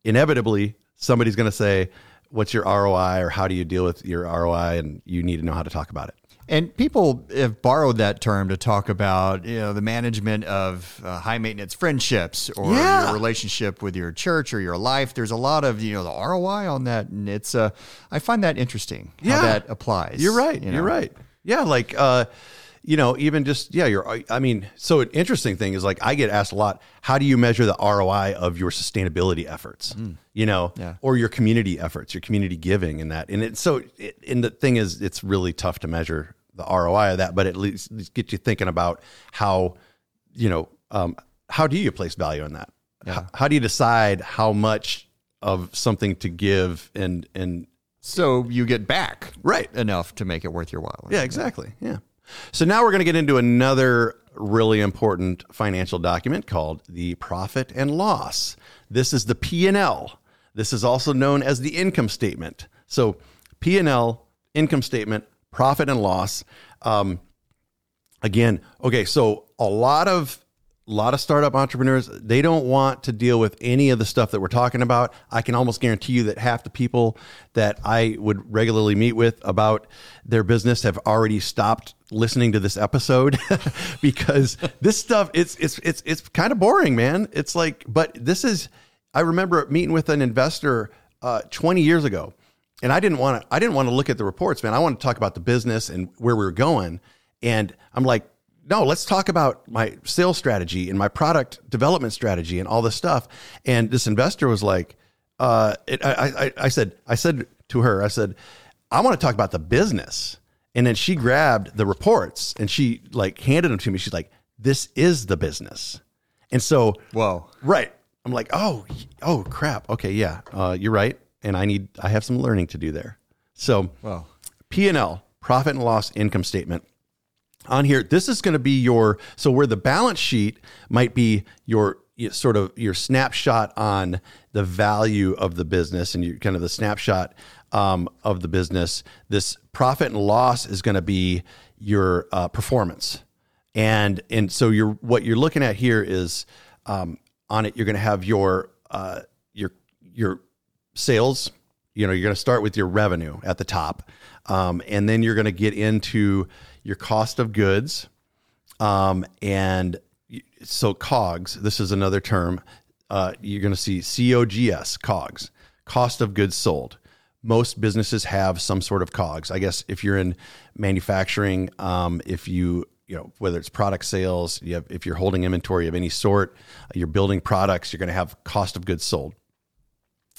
inevitably 0.05 0.75
somebody's 0.97 1.37
going 1.37 1.49
to 1.49 1.57
say, 1.57 1.91
"What's 2.31 2.53
your 2.53 2.65
ROI?" 2.65 3.23
or 3.23 3.29
"How 3.31 3.47
do 3.47 3.55
you 3.55 3.65
deal 3.65 3.85
with 3.85 4.05
your 4.05 4.25
ROI?" 4.25 4.79
and 4.79 5.03
you 5.05 5.23
need 5.23 5.39
to 5.39 5.45
know 5.45 5.53
how 5.53 5.63
to 5.63 5.71
talk 5.71 5.91
about 5.91 6.09
it. 6.09 6.17
And 6.51 6.75
people 6.77 7.27
have 7.33 7.61
borrowed 7.63 7.99
that 7.99 8.21
term 8.21 8.49
to 8.49 8.57
talk 8.57 8.89
about 8.89 9.45
you 9.45 9.61
know 9.61 9.73
the 9.73 9.83
management 9.83 10.45
of 10.45 11.01
uh, 11.05 11.21
high 11.21 11.39
maintenance 11.39 11.75
friendships 11.75 12.51
or 12.51 12.73
yeah. 12.75 13.05
your 13.05 13.15
relationship 13.15 13.83
with 13.83 13.95
your 13.95 14.11
church 14.11 14.53
or 14.53 14.61
your 14.61 14.77
life. 14.77 15.15
There's 15.15 15.31
a 15.31 15.37
lot 15.37 15.65
of 15.65 15.81
you 15.81 15.95
know 15.95 16.03
the 16.03 16.11
ROI 16.11 16.69
on 16.69 16.85
that, 16.85 17.09
and 17.09 17.29
it's 17.29 17.55
uh, 17.55 17.71
I 18.11 18.19
find 18.19 18.43
that 18.43 18.59
interesting 18.59 19.13
yeah. 19.23 19.37
how 19.37 19.43
that 19.43 19.67
applies. 19.69 20.21
You're 20.21 20.37
right. 20.37 20.61
You 20.61 20.77
are 20.77 20.83
right. 20.83 21.13
Yeah, 21.45 21.63
like 21.63 21.95
uh, 21.97 22.25
you 22.89 22.97
know, 22.97 23.19
even 23.19 23.45
just 23.45 23.75
yeah, 23.75 23.85
you're. 23.85 24.23
I 24.31 24.39
mean, 24.39 24.67
so 24.75 25.01
an 25.01 25.11
interesting 25.11 25.59
thing 25.59 25.75
is 25.75 25.85
like 25.85 25.99
I 26.01 26.15
get 26.15 26.31
asked 26.31 26.53
a 26.53 26.55
lot. 26.55 26.81
How 27.03 27.19
do 27.19 27.27
you 27.27 27.37
measure 27.37 27.67
the 27.67 27.77
ROI 27.79 28.33
of 28.33 28.59
your 28.59 28.71
sustainability 28.71 29.47
efforts? 29.47 29.93
Mm. 29.93 30.17
You 30.33 30.47
know, 30.47 30.73
yeah. 30.75 30.95
or 31.03 31.19
your 31.19 31.29
community 31.29 31.79
efforts, 31.79 32.15
your 32.15 32.23
community 32.23 32.57
giving, 32.57 33.03
and 33.03 33.13
that. 33.13 33.29
And 33.29 33.43
it's 33.43 33.61
so. 33.61 33.83
It, 33.99 34.17
and 34.27 34.43
the 34.43 34.49
thing 34.49 34.77
is, 34.77 35.03
it's 35.03 35.23
really 35.23 35.53
tough 35.53 35.81
to 35.81 35.87
measure 35.87 36.35
the 36.55 36.65
ROI 36.65 37.11
of 37.13 37.19
that, 37.19 37.35
but 37.35 37.47
at 37.47 37.57
least, 37.57 38.15
get 38.15 38.33
you 38.33 38.39
thinking 38.39 38.69
about 38.69 39.03
how, 39.33 39.75
you 40.33 40.49
know, 40.49 40.71
um, 40.91 41.15
how 41.51 41.67
do 41.67 41.77
you 41.77 41.93
place 41.93 42.15
value 42.15 42.43
in 42.47 42.55
that? 42.55 42.71
Yeah. 43.07 43.13
How, 43.13 43.27
how 43.35 43.49
do 43.49 43.55
you 43.55 43.61
decide 43.61 44.23
how 44.23 44.55
much 44.55 45.11
of 45.43 45.77
something 45.77 46.17
to 46.17 46.31
give 46.31 46.91
and 46.95 47.29
and 47.35 47.67
so 48.01 48.47
you 48.49 48.65
get 48.65 48.87
back 48.87 49.33
right 49.43 49.71
enough 49.75 50.15
to 50.15 50.25
make 50.25 50.47
it 50.47 50.53
worth 50.55 50.73
your 50.73 50.81
while. 50.81 51.09
Yeah, 51.11 51.23
exactly. 51.23 51.73
Yeah. 51.81 51.99
So 52.53 52.65
now 52.65 52.83
we're 52.83 52.91
going 52.91 53.01
to 53.01 53.05
get 53.05 53.17
into 53.17 53.39
another 53.39 54.15
really 54.35 54.81
important 54.81 55.45
financial 55.53 55.99
document 55.99 56.47
called 56.47 56.83
the 56.89 57.15
profit 57.17 57.73
and 57.75 57.91
loss. 57.91 58.57
This 58.91 59.13
is 59.13 59.25
the 59.27 59.35
P&L. 59.35 60.21
This 60.55 60.73
is 60.73 60.85
also 60.85 61.13
known 61.13 61.43
as 61.43 61.61
the 61.61 61.77
income 61.77 62.09
statement. 62.09 62.67
So 62.87 63.17
P 63.61 63.79
and 63.79 63.89
L, 63.89 64.27
income 64.55 64.83
statement, 64.83 65.25
profit 65.51 65.89
and 65.89 66.01
loss. 66.01 66.45
Um, 66.83 67.21
again, 68.23 68.61
okay, 68.83 69.05
so 69.05 69.45
a 69.59 69.65
lot 69.65 70.09
of 70.09 70.45
a 70.89 70.93
lot 70.93 71.13
of 71.13 71.21
startup 71.21 71.55
entrepreneurs 71.55 72.07
they 72.07 72.41
don't 72.41 72.65
want 72.65 73.03
to 73.03 73.13
deal 73.13 73.39
with 73.39 73.57
any 73.61 73.91
of 73.91 73.99
the 73.99 74.07
stuff 74.07 74.31
that 74.31 74.41
we're 74.41 74.49
talking 74.49 74.81
about. 74.81 75.13
I 75.31 75.43
can 75.43 75.55
almost 75.55 75.83
guarantee 75.83 76.15
you 76.15 76.23
that 76.25 76.39
half 76.39 76.65
the 76.65 76.71
people 76.71 77.19
that 77.53 77.79
i 77.85 78.17
would 78.19 78.53
regularly 78.53 78.95
meet 78.95 79.13
with 79.13 79.39
about 79.43 79.87
their 80.25 80.43
business 80.43 80.83
have 80.83 80.99
already 80.99 81.41
stopped 81.41 81.95
listening 82.11 82.53
to 82.53 82.61
this 82.61 82.77
episode 82.77 83.39
because 84.01 84.57
this 84.81 84.99
stuff 84.99 85.31
it's 85.35 85.57
it's 85.57 85.79
it's 85.81 86.03
it's 86.07 86.27
kind 86.31 86.53
of 86.53 86.59
boring 86.59 86.97
man. 86.97 87.29
It's 87.33 87.55
like 87.55 87.85
but 87.87 88.13
this 88.15 88.45
is 88.45 88.71
i 89.13 89.21
remember 89.21 89.67
meeting 89.69 89.93
with 89.93 90.09
an 90.09 90.23
investor 90.23 90.91
uh, 91.21 91.43
20 91.51 91.83
years 91.83 92.05
ago 92.05 92.33
and 92.83 92.93
i 92.93 93.01
didn't 93.01 93.19
want 93.19 93.43
to 93.43 93.49
i 93.51 93.59
didn't 93.59 93.75
want 93.75 93.89
to 93.89 93.95
look 93.95 94.09
at 94.09 94.17
the 94.17 94.25
reports 94.25 94.63
man. 94.63 94.73
I 94.73 94.79
want 94.79 94.99
to 94.99 95.05
talk 95.05 95.19
about 95.19 95.35
the 95.35 95.41
business 95.41 95.91
and 95.91 96.09
where 96.17 96.35
we 96.35 96.45
were 96.45 96.53
going. 96.53 97.01
And 97.43 97.75
i'm 97.93 98.05
like 98.05 98.27
no, 98.69 98.85
let's 98.85 99.05
talk 99.05 99.29
about 99.29 99.67
my 99.71 99.97
sales 100.05 100.37
strategy 100.37 100.91
and 100.91 100.99
my 100.99 101.09
product 101.09 101.69
development 101.71 102.13
strategy 102.13 102.59
and 102.59 102.69
all 102.69 102.83
this 102.83 102.95
stuff. 102.95 103.27
And 103.65 103.91
this 103.91 104.07
investor 104.07 104.47
was 104.47 104.63
like, 104.63 104.97
uh, 105.39 105.75
it, 105.87 106.05
I, 106.05 106.11
I, 106.47 106.53
I 106.59 106.69
said, 106.69 106.93
I 107.07 107.15
said 107.15 107.47
to 107.69 107.81
her, 107.81 108.03
I 108.03 108.09
said, 108.09 108.35
I 108.91 109.01
want 109.01 109.19
to 109.19 109.25
talk 109.25 109.35
about 109.35 109.53
the 109.53 109.59
business. 109.59 110.39
And 110.75 110.87
then 110.87 110.95
she 110.95 111.15
grabbed 111.15 111.77
the 111.77 111.87
reports 111.87 112.55
and 112.59 112.71
she 112.71 113.01
like 113.13 113.41
handed 113.41 113.71
them 113.71 113.79
to 113.79 113.91
me. 113.91 113.99
She's 113.99 114.13
like, 114.13 114.31
this 114.59 114.89
is 114.95 115.27
the 115.27 115.37
business. 115.37 116.01
And 116.51 116.63
so, 116.63 116.95
whoa, 117.13 117.49
right. 117.63 117.93
I'm 118.25 118.33
like, 118.33 118.49
oh, 118.53 118.85
oh 119.23 119.45
crap. 119.45 119.89
Okay. 119.89 120.13
Yeah. 120.13 120.41
Uh, 120.53 120.77
you're 120.79 120.93
right. 120.93 121.19
And 121.43 121.57
I 121.57 121.65
need, 121.65 121.89
I 122.03 122.09
have 122.11 122.25
some 122.25 122.39
learning 122.39 122.67
to 122.69 122.79
do 122.79 122.93
there. 122.93 123.19
So, 123.55 123.91
wow. 124.03 124.27
P 124.69 124.89
and 124.89 124.97
L, 124.97 125.25
profit 125.41 125.75
and 125.75 125.85
loss 125.85 126.13
income 126.15 126.45
statement 126.45 126.85
on 127.69 127.85
here 127.85 128.03
this 128.03 128.29
is 128.29 128.43
going 128.43 128.53
to 128.53 128.59
be 128.59 128.81
your 128.81 129.19
so 129.37 129.51
where 129.51 129.67
the 129.67 129.77
balance 129.77 130.19
sheet 130.19 130.59
might 130.89 131.15
be 131.15 131.45
your 131.67 131.99
sort 132.31 132.57
of 132.57 132.73
your 132.77 132.95
snapshot 132.95 133.73
on 133.77 134.21
the 134.53 134.65
value 134.65 135.35
of 135.35 135.55
the 135.55 135.65
business 135.65 136.15
and 136.15 136.25
you 136.25 136.39
kind 136.39 136.57
of 136.57 136.63
the 136.63 136.69
snapshot 136.69 137.35
um, 137.71 138.09
of 138.25 138.41
the 138.41 138.49
business 138.49 139.05
this 139.29 139.57
profit 139.73 140.09
and 140.09 140.17
loss 140.17 140.67
is 140.67 140.83
going 140.83 140.97
to 140.97 141.03
be 141.03 141.43
your 141.79 142.27
uh, 142.33 142.49
performance. 142.49 143.23
And 143.75 144.21
and 144.31 144.51
so 144.51 144.71
you're 144.71 144.93
what 145.01 145.23
you're 145.23 145.37
looking 145.37 145.63
at 145.63 145.77
here 145.77 146.03
is 146.03 146.47
um, 146.87 147.19
on 147.49 147.67
it 147.67 147.77
you're 147.77 147.87
going 147.87 147.95
to 147.95 148.01
have 148.01 148.25
your 148.25 148.71
uh, 148.91 149.21
your 149.53 149.73
your 150.01 150.41
sales 150.95 151.53
you 151.95 152.07
know 152.07 152.13
you're 152.13 152.25
going 152.25 152.35
to 152.35 152.41
start 152.41 152.63
with 152.63 152.77
your 152.77 152.89
revenue 152.89 153.39
at 153.45 153.59
the 153.59 153.65
top 153.65 154.11
um, 154.47 154.83
and 154.89 155.09
then 155.09 155.23
you're 155.23 155.37
going 155.37 155.45
to 155.45 155.53
get 155.53 155.75
into 155.75 156.49
your 156.89 156.97
cost 156.97 157.39
of 157.39 157.53
goods, 157.53 158.09
um, 158.81 159.23
and 159.43 159.99
so 160.63 160.95
COGS. 160.95 161.61
This 161.61 161.81
is 161.81 161.93
another 161.93 162.19
term. 162.19 162.63
Uh, 163.11 163.35
you're 163.43 163.61
going 163.61 163.75
to 163.75 163.77
see 163.77 164.01
COGS, 164.01 164.97
COGS, 164.97 165.51
cost 165.85 166.23
of 166.23 166.33
goods 166.33 166.57
sold. 166.57 166.97
Most 167.43 167.79
businesses 167.79 168.25
have 168.25 168.59
some 168.63 168.81
sort 168.81 169.03
of 169.03 169.13
COGS. 169.13 169.51
I 169.51 169.59
guess 169.59 169.85
if 169.87 170.03
you're 170.03 170.17
in 170.17 170.35
manufacturing, 170.79 171.69
um, 171.79 172.23
if 172.25 172.49
you 172.49 172.87
you 173.07 173.17
know 173.17 173.33
whether 173.37 173.59
it's 173.59 173.69
product 173.69 174.07
sales, 174.07 174.59
you 174.63 174.73
have, 174.73 174.87
if 174.89 175.05
you're 175.05 175.17
holding 175.17 175.45
inventory 175.45 175.89
of 175.89 175.95
any 175.95 176.09
sort, 176.09 176.57
you're 176.95 177.07
building 177.07 177.43
products, 177.43 177.93
you're 177.93 177.99
going 177.99 178.07
to 178.07 178.15
have 178.15 178.43
cost 178.45 178.77
of 178.77 178.87
goods 178.87 179.05
sold. 179.05 179.35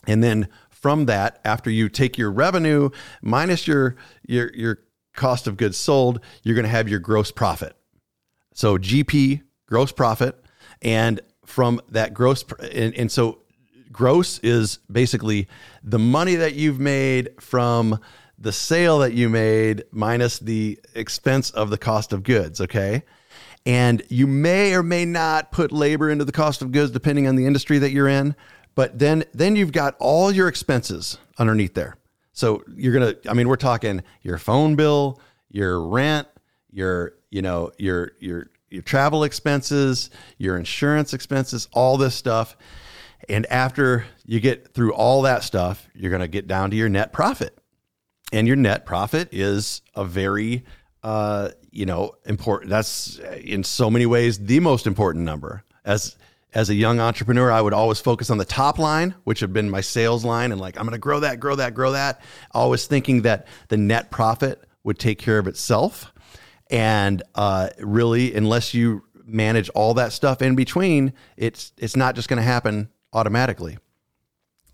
And 0.07 0.23
then 0.23 0.47
from 0.71 1.05
that, 1.05 1.41
after 1.45 1.69
you 1.69 1.89
take 1.89 2.17
your 2.17 2.31
revenue 2.31 2.89
minus 3.21 3.67
your 3.67 3.97
your 4.25 4.51
your 4.55 4.79
cost 5.19 5.47
of 5.47 5.57
goods 5.57 5.77
sold, 5.77 6.21
you're 6.43 6.55
going 6.55 6.65
to 6.65 6.69
have 6.69 6.89
your 6.89 6.99
gross 6.99 7.31
profit. 7.31 7.75
So 8.53 8.77
GP, 8.77 9.41
gross 9.67 9.91
profit, 9.91 10.43
and 10.81 11.21
from 11.45 11.81
that 11.89 12.13
gross, 12.13 12.43
and, 12.73 12.95
and 12.95 13.11
so 13.11 13.39
gross 13.91 14.39
is 14.39 14.79
basically 14.91 15.47
the 15.83 15.99
money 15.99 16.35
that 16.35 16.55
you've 16.55 16.79
made 16.79 17.29
from 17.39 17.99
the 18.37 18.53
sale 18.53 18.99
that 18.99 19.13
you 19.13 19.29
made 19.29 19.83
minus 19.91 20.39
the 20.39 20.79
expense 20.95 21.51
of 21.51 21.69
the 21.69 21.77
cost 21.77 22.13
of 22.13 22.23
goods. 22.23 22.61
Okay. 22.61 23.03
And 23.65 24.01
you 24.09 24.25
may 24.25 24.73
or 24.73 24.83
may 24.83 25.05
not 25.05 25.51
put 25.51 25.71
labor 25.71 26.09
into 26.09 26.25
the 26.25 26.31
cost 26.31 26.61
of 26.61 26.71
goods 26.71 26.91
depending 26.91 27.27
on 27.27 27.35
the 27.35 27.45
industry 27.45 27.77
that 27.79 27.91
you're 27.91 28.07
in. 28.07 28.35
But 28.75 28.97
then, 28.97 29.25
then 29.33 29.57
you've 29.57 29.73
got 29.73 29.95
all 29.99 30.31
your 30.31 30.47
expenses 30.47 31.17
underneath 31.37 31.73
there. 31.73 31.98
So 32.39 32.63
you're 32.73 32.93
gonna, 32.93 33.15
I 33.29 33.33
mean, 33.33 33.49
we're 33.49 33.57
talking 33.57 34.01
your 34.21 34.37
phone 34.37 34.75
bill, 34.75 35.19
your 35.49 35.85
rent, 35.85 36.25
your, 36.71 37.15
you 37.29 37.41
know, 37.41 37.71
your 37.77 38.13
your 38.19 38.49
your 38.69 38.81
travel 38.81 39.25
expenses, 39.25 40.09
your 40.37 40.55
insurance 40.55 41.13
expenses, 41.13 41.67
all 41.73 41.97
this 41.97 42.15
stuff. 42.15 42.55
And 43.27 43.45
after 43.47 44.05
you 44.25 44.39
get 44.39 44.73
through 44.73 44.93
all 44.93 45.23
that 45.23 45.43
stuff, 45.43 45.85
you're 45.93 46.11
gonna 46.11 46.29
get 46.29 46.47
down 46.47 46.71
to 46.71 46.77
your 46.77 46.87
net 46.87 47.11
profit. 47.11 47.57
And 48.31 48.47
your 48.47 48.55
net 48.55 48.85
profit 48.85 49.33
is 49.33 49.81
a 49.93 50.05
very 50.05 50.63
uh, 51.03 51.49
you 51.71 51.85
know, 51.85 52.13
important 52.25 52.69
that's 52.69 53.19
in 53.43 53.65
so 53.65 53.89
many 53.89 54.05
ways 54.05 54.39
the 54.39 54.61
most 54.61 54.87
important 54.87 55.25
number. 55.25 55.63
As 55.83 56.15
as 56.53 56.69
a 56.69 56.75
young 56.75 56.99
entrepreneur, 56.99 57.51
I 57.51 57.61
would 57.61 57.73
always 57.73 57.99
focus 57.99 58.29
on 58.29 58.37
the 58.37 58.45
top 58.45 58.79
line, 58.79 59.13
which 59.23 59.39
had 59.39 59.53
been 59.53 59.69
my 59.69 59.81
sales 59.81 60.25
line, 60.25 60.51
and 60.51 60.59
like, 60.59 60.77
I'm 60.77 60.83
going 60.83 60.93
to 60.93 60.97
grow 60.97 61.19
that, 61.19 61.39
grow 61.39 61.55
that, 61.55 61.73
grow 61.73 61.91
that. 61.91 62.21
Always 62.51 62.87
thinking 62.87 63.21
that 63.23 63.47
the 63.67 63.77
net 63.77 64.09
profit 64.09 64.63
would 64.83 64.97
take 64.97 65.19
care 65.19 65.37
of 65.37 65.47
itself. 65.47 66.11
And 66.71 67.21
uh, 67.35 67.69
really, 67.79 68.33
unless 68.33 68.73
you 68.73 69.03
manage 69.25 69.69
all 69.69 69.93
that 69.95 70.11
stuff 70.11 70.41
in 70.41 70.55
between, 70.55 71.13
it's 71.37 71.71
it's 71.77 71.95
not 71.95 72.15
just 72.15 72.29
going 72.29 72.37
to 72.37 72.43
happen 72.43 72.89
automatically. 73.13 73.77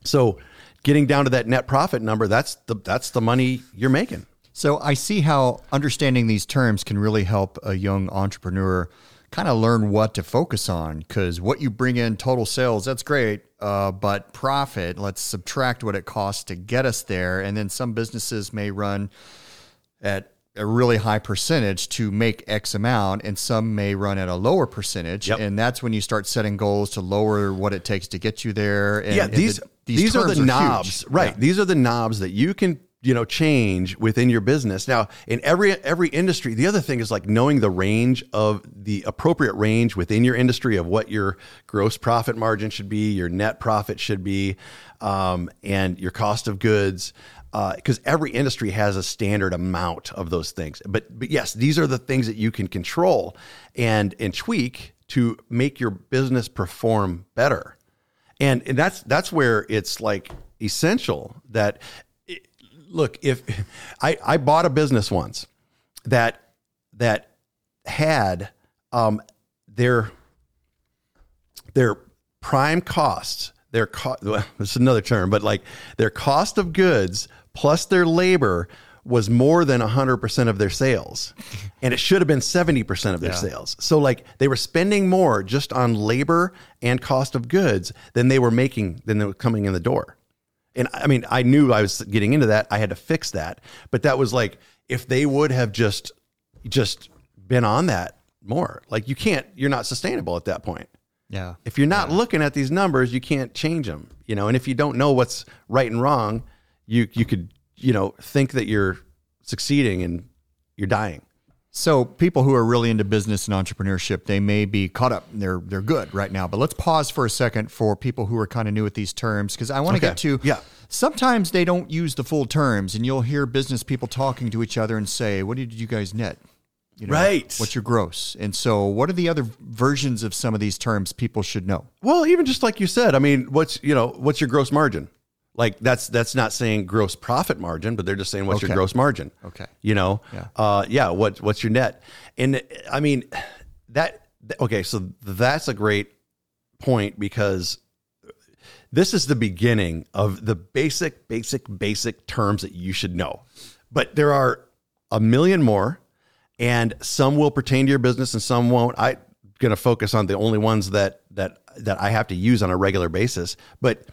So, 0.03 0.39
getting 0.83 1.07
down 1.07 1.25
to 1.25 1.29
that 1.31 1.47
net 1.47 1.67
profit 1.67 2.01
number, 2.01 2.27
that's 2.27 2.55
the 2.67 2.75
that's 2.75 3.11
the 3.11 3.21
money 3.21 3.61
you're 3.73 3.89
making. 3.89 4.25
So 4.57 4.79
I 4.79 4.93
see 4.93 5.19
how 5.19 5.63
understanding 5.73 6.27
these 6.27 6.45
terms 6.45 6.85
can 6.85 6.97
really 6.97 7.25
help 7.25 7.59
a 7.61 7.73
young 7.73 8.09
entrepreneur 8.09 8.89
kind 9.35 9.49
of 9.49 9.57
learn 9.57 9.89
what 9.91 10.13
to 10.13 10.23
focus 10.23 10.69
on 10.69 10.99
because 10.99 11.41
what 11.41 11.59
you 11.59 11.69
bring 11.69 11.97
in 11.97 12.15
total 12.15 12.45
sales 12.45 12.85
that's 12.85 13.03
great 13.03 13.41
uh, 13.59 13.91
but 13.91 14.31
profit 14.31 14.97
let's 14.97 15.19
subtract 15.19 15.83
what 15.83 15.93
it 15.93 16.05
costs 16.05 16.45
to 16.45 16.55
get 16.55 16.85
us 16.85 17.03
there 17.03 17.41
and 17.41 17.57
then 17.57 17.67
some 17.67 17.91
businesses 17.91 18.53
may 18.53 18.71
run 18.71 19.09
at 20.01 20.31
a 20.55 20.65
really 20.65 20.95
high 20.95 21.19
percentage 21.19 21.89
to 21.89 22.11
make 22.11 22.45
x 22.47 22.75
amount 22.75 23.23
and 23.25 23.37
some 23.37 23.75
may 23.75 23.93
run 23.93 24.17
at 24.17 24.29
a 24.29 24.35
lower 24.35 24.65
percentage 24.65 25.27
yep. 25.27 25.37
and 25.37 25.59
that's 25.59 25.83
when 25.83 25.91
you 25.91 25.99
start 25.99 26.25
setting 26.25 26.55
goals 26.55 26.91
to 26.91 27.01
lower 27.01 27.51
what 27.51 27.73
it 27.73 27.83
takes 27.83 28.07
to 28.07 28.17
get 28.17 28.45
you 28.45 28.53
there 28.53 28.99
and, 28.99 29.15
yeah 29.15 29.27
these, 29.27 29.57
the, 29.57 29.69
these, 29.83 29.99
these 29.99 30.15
are 30.15 30.33
the 30.33 30.41
are 30.41 30.45
knobs 30.45 31.01
huge. 31.01 31.11
right 31.11 31.31
yeah. 31.31 31.39
these 31.39 31.59
are 31.59 31.65
the 31.65 31.75
knobs 31.75 32.19
that 32.19 32.29
you 32.29 32.53
can 32.53 32.79
you 33.05 33.13
know 33.13 33.25
change 33.25 33.97
within 33.97 34.29
your 34.29 34.41
business. 34.41 34.87
Now 34.87 35.07
in 35.27 35.39
every 35.43 35.73
every 35.83 36.09
industry 36.09 36.53
the 36.53 36.67
other 36.67 36.81
thing 36.81 36.99
is 36.99 37.11
like 37.11 37.27
knowing 37.27 37.59
the 37.59 37.69
range 37.69 38.23
of 38.33 38.63
the 38.65 39.03
appropriate 39.05 39.53
range 39.53 39.95
within 39.95 40.23
your 40.23 40.35
industry 40.35 40.77
of 40.77 40.85
what 40.87 41.09
your 41.09 41.37
gross 41.67 41.97
profit 41.97 42.35
margin 42.35 42.69
should 42.69 42.89
be 42.89 43.11
your 43.11 43.29
net 43.29 43.59
profit 43.59 43.99
should 43.99 44.23
be 44.23 44.55
um, 45.01 45.49
and 45.63 45.99
your 45.99 46.11
cost 46.11 46.47
of 46.47 46.59
goods 46.59 47.13
because 47.51 47.99
uh, 47.99 48.01
every 48.05 48.31
industry 48.31 48.71
has 48.71 48.97
a 48.97 49.03
standard 49.03 49.53
amount 49.53 50.11
of 50.13 50.29
those 50.29 50.51
things. 50.51 50.81
But 50.87 51.17
but 51.17 51.29
yes 51.29 51.53
these 51.53 51.77
are 51.77 51.87
the 51.87 51.99
things 51.99 52.27
that 52.27 52.35
you 52.35 52.51
can 52.51 52.67
control 52.67 53.37
and 53.75 54.15
and 54.19 54.33
tweak 54.33 54.95
to 55.07 55.37
make 55.49 55.79
your 55.79 55.91
business 55.91 56.47
perform 56.47 57.25
better. 57.35 57.77
And, 58.39 58.63
and 58.67 58.77
that's 58.77 59.01
that's 59.03 59.31
where 59.31 59.65
it's 59.69 60.01
like 60.01 60.31
essential 60.61 61.35
that 61.49 61.81
look, 62.95 63.19
if 63.21 63.43
I, 64.01 64.17
I 64.25 64.37
bought 64.37 64.65
a 64.65 64.69
business 64.69 65.11
once 65.11 65.45
that 66.05 66.41
that 66.93 67.29
had 67.85 68.49
um, 68.91 69.21
their 69.67 70.11
their 71.73 71.97
prime 72.41 72.81
costs, 72.81 73.51
their 73.71 73.85
cost. 73.85 74.23
Well, 74.23 74.45
is 74.59 74.75
another 74.75 75.01
term, 75.01 75.29
but 75.29 75.43
like 75.43 75.61
their 75.97 76.09
cost 76.09 76.57
of 76.57 76.73
goods 76.73 77.27
plus 77.53 77.85
their 77.85 78.05
labor 78.05 78.67
was 79.03 79.29
more 79.29 79.65
than 79.65 79.81
100% 79.81 80.47
of 80.47 80.57
their 80.57 80.69
sales 80.69 81.35
and 81.83 81.93
it 81.93 81.97
should 81.97 82.21
have 82.21 82.27
been 82.27 82.39
70% 82.39 83.13
of 83.13 83.21
their 83.21 83.29
yeah. 83.29 83.35
sales 83.35 83.75
so 83.79 83.99
like 83.99 84.25
they 84.39 84.47
were 84.47 84.55
spending 84.55 85.07
more 85.07 85.43
just 85.43 85.71
on 85.71 85.93
labor 85.93 86.53
and 86.81 86.99
cost 86.99 87.35
of 87.35 87.47
goods 87.47 87.93
than 88.13 88.29
they 88.29 88.39
were 88.39 88.49
making 88.49 88.99
than 89.05 89.19
they 89.19 89.25
were 89.25 89.33
coming 89.35 89.65
in 89.65 89.73
the 89.73 89.79
door 89.79 90.17
and 90.75 90.87
I 90.93 91.07
mean, 91.07 91.25
I 91.29 91.43
knew 91.43 91.71
I 91.71 91.81
was 91.81 92.01
getting 92.01 92.33
into 92.33 92.47
that. 92.47 92.67
I 92.69 92.77
had 92.77 92.89
to 92.89 92.95
fix 92.95 93.31
that. 93.31 93.61
But 93.91 94.03
that 94.03 94.17
was 94.17 94.33
like, 94.33 94.57
if 94.89 95.07
they 95.07 95.25
would 95.25 95.51
have 95.51 95.71
just, 95.71 96.11
just 96.67 97.09
been 97.47 97.63
on 97.63 97.87
that 97.87 98.19
more, 98.43 98.83
like 98.89 99.07
you 99.07 99.15
can't, 99.15 99.45
you're 99.55 99.69
not 99.69 99.85
sustainable 99.85 100.35
at 100.35 100.45
that 100.45 100.63
point. 100.63 100.89
Yeah. 101.29 101.55
If 101.65 101.77
you're 101.77 101.87
not 101.87 102.09
yeah. 102.09 102.15
looking 102.17 102.41
at 102.41 102.53
these 102.53 102.71
numbers, 102.71 103.13
you 103.13 103.21
can't 103.21 103.53
change 103.53 103.87
them, 103.87 104.09
you 104.25 104.35
know, 104.35 104.47
and 104.47 104.55
if 104.55 104.67
you 104.67 104.75
don't 104.75 104.97
know 104.97 105.11
what's 105.11 105.45
right 105.67 105.89
and 105.89 106.01
wrong, 106.01 106.43
you, 106.85 107.07
you 107.13 107.25
could, 107.25 107.51
you 107.75 107.93
know, 107.93 108.13
think 108.21 108.51
that 108.51 108.67
you're 108.67 108.97
succeeding 109.41 110.03
and 110.03 110.29
you're 110.77 110.87
dying. 110.87 111.24
So 111.77 112.05
people 112.05 112.43
who 112.43 112.53
are 112.55 112.63
really 112.63 112.89
into 112.89 113.03
business 113.03 113.49
and 113.49 113.53
entrepreneurship, 113.53 114.23
they 114.27 114.39
may 114.39 114.63
be 114.63 114.87
caught 114.87 115.11
up. 115.11 115.27
They're 115.33 115.59
they're 115.61 115.81
good 115.81 116.13
right 116.13 116.31
now. 116.31 116.47
But 116.47 116.55
let's 116.57 116.73
pause 116.73 117.09
for 117.09 117.25
a 117.25 117.29
second 117.29 117.69
for 117.69 117.97
people 117.97 118.27
who 118.27 118.37
are 118.37 118.47
kind 118.47 118.69
of 118.69 118.73
new 118.73 118.85
at 118.85 118.93
these 118.93 119.11
terms 119.11 119.55
because 119.55 119.69
I 119.69 119.81
want 119.81 119.97
to 119.97 119.99
Okay. 119.99 120.11
get 120.11 120.17
to 120.19 120.39
Yeah. 120.41 120.61
Sometimes 120.87 121.51
they 121.51 121.65
don't 121.65 121.91
use 121.91 122.15
the 122.15 122.23
full 122.23 122.45
terms, 122.45 122.95
and 122.95 123.05
you'll 123.05 123.23
hear 123.23 123.45
business 123.45 123.83
people 123.83 124.07
talking 124.07 124.49
to 124.51 124.63
each 124.63 124.77
other 124.77 124.95
and 124.97 125.09
say, 125.09 125.43
"What 125.43 125.57
did 125.57 125.73
you 125.73 125.85
guys 125.85 126.13
net?" 126.13 126.37
You 126.95 127.07
know, 127.07 127.13
Right. 127.13 127.53
What's 127.57 127.75
your 127.75 127.81
gross? 127.81 128.37
And 128.39 128.55
so, 128.55 128.85
what 128.85 129.09
are 129.09 129.13
the 129.13 129.27
other 129.27 129.45
versions 129.59 130.23
of 130.23 130.33
some 130.33 130.53
of 130.53 130.61
these 130.61 130.77
terms 130.77 131.11
people 131.11 131.43
should 131.43 131.67
know? 131.67 131.87
Well, 132.01 132.25
even 132.25 132.45
just 132.45 132.63
like 132.63 132.79
you 132.79 132.87
said, 132.87 133.15
I 133.15 133.19
mean, 133.19 133.47
what's 133.51 133.79
you 133.83 133.93
know, 133.93 134.15
what's 134.17 134.39
your 134.39 134.47
gross 134.47 134.71
margin? 134.71 135.09
Like 135.57 135.79
that's 135.79 136.07
that's 136.07 136.35
not 136.35 136.51
saying 136.53 136.85
gross 136.85 137.15
profit 137.15 137.59
margin, 137.59 137.95
but 137.95 138.05
they're 138.05 138.15
just 138.15 138.31
saying 138.31 138.45
what's 138.45 138.57
Okay. 138.63 138.67
your 138.67 138.75
gross 138.75 138.93
margin. 138.93 139.31
Okay. 139.43 139.65
You 139.81 139.95
know, 139.95 140.21
Yeah. 140.33 140.47
uh, 140.55 140.85
yeah. 140.89 141.09
What 141.09 141.41
what's 141.41 141.63
your 141.63 141.71
net? 141.71 142.03
And 142.37 142.61
I 142.91 142.99
mean, 142.99 143.23
that 143.89 144.27
okay. 144.59 144.83
So 144.83 145.09
that's 145.23 145.67
a 145.67 145.73
great 145.73 146.11
point 146.79 147.17
because 147.19 147.77
this 148.91 149.13
is 149.13 149.27
the 149.27 149.35
beginning 149.35 150.05
of 150.13 150.45
the 150.45 150.55
basic, 150.55 151.27
basic, 151.27 151.65
basic 151.79 152.27
terms 152.27 152.61
that 152.61 152.73
you 152.73 152.93
should 152.93 153.15
know. 153.15 153.43
But 153.91 154.15
there 154.15 154.33
are 154.33 154.61
a 155.11 155.19
million 155.19 155.61
more, 155.63 155.99
and 156.59 156.93
some 157.01 157.37
will 157.37 157.51
pertain 157.51 157.85
to 157.85 157.89
your 157.89 157.99
business 157.99 158.33
and 158.33 158.41
some 158.43 158.69
won't. 158.69 158.95
I'm 158.97 159.17
going 159.59 159.69
to 159.71 159.75
focus 159.77 160.13
on 160.13 160.27
the 160.27 160.35
only 160.37 160.57
ones 160.57 160.89
that 160.91 161.21
that 161.31 161.59
that 161.77 162.01
I 162.01 162.09
have 162.09 162.27
to 162.27 162.35
use 162.35 162.61
on 162.63 162.69
a 162.69 162.77
regular 162.77 163.07
basis. 163.09 163.55
But 163.81 164.05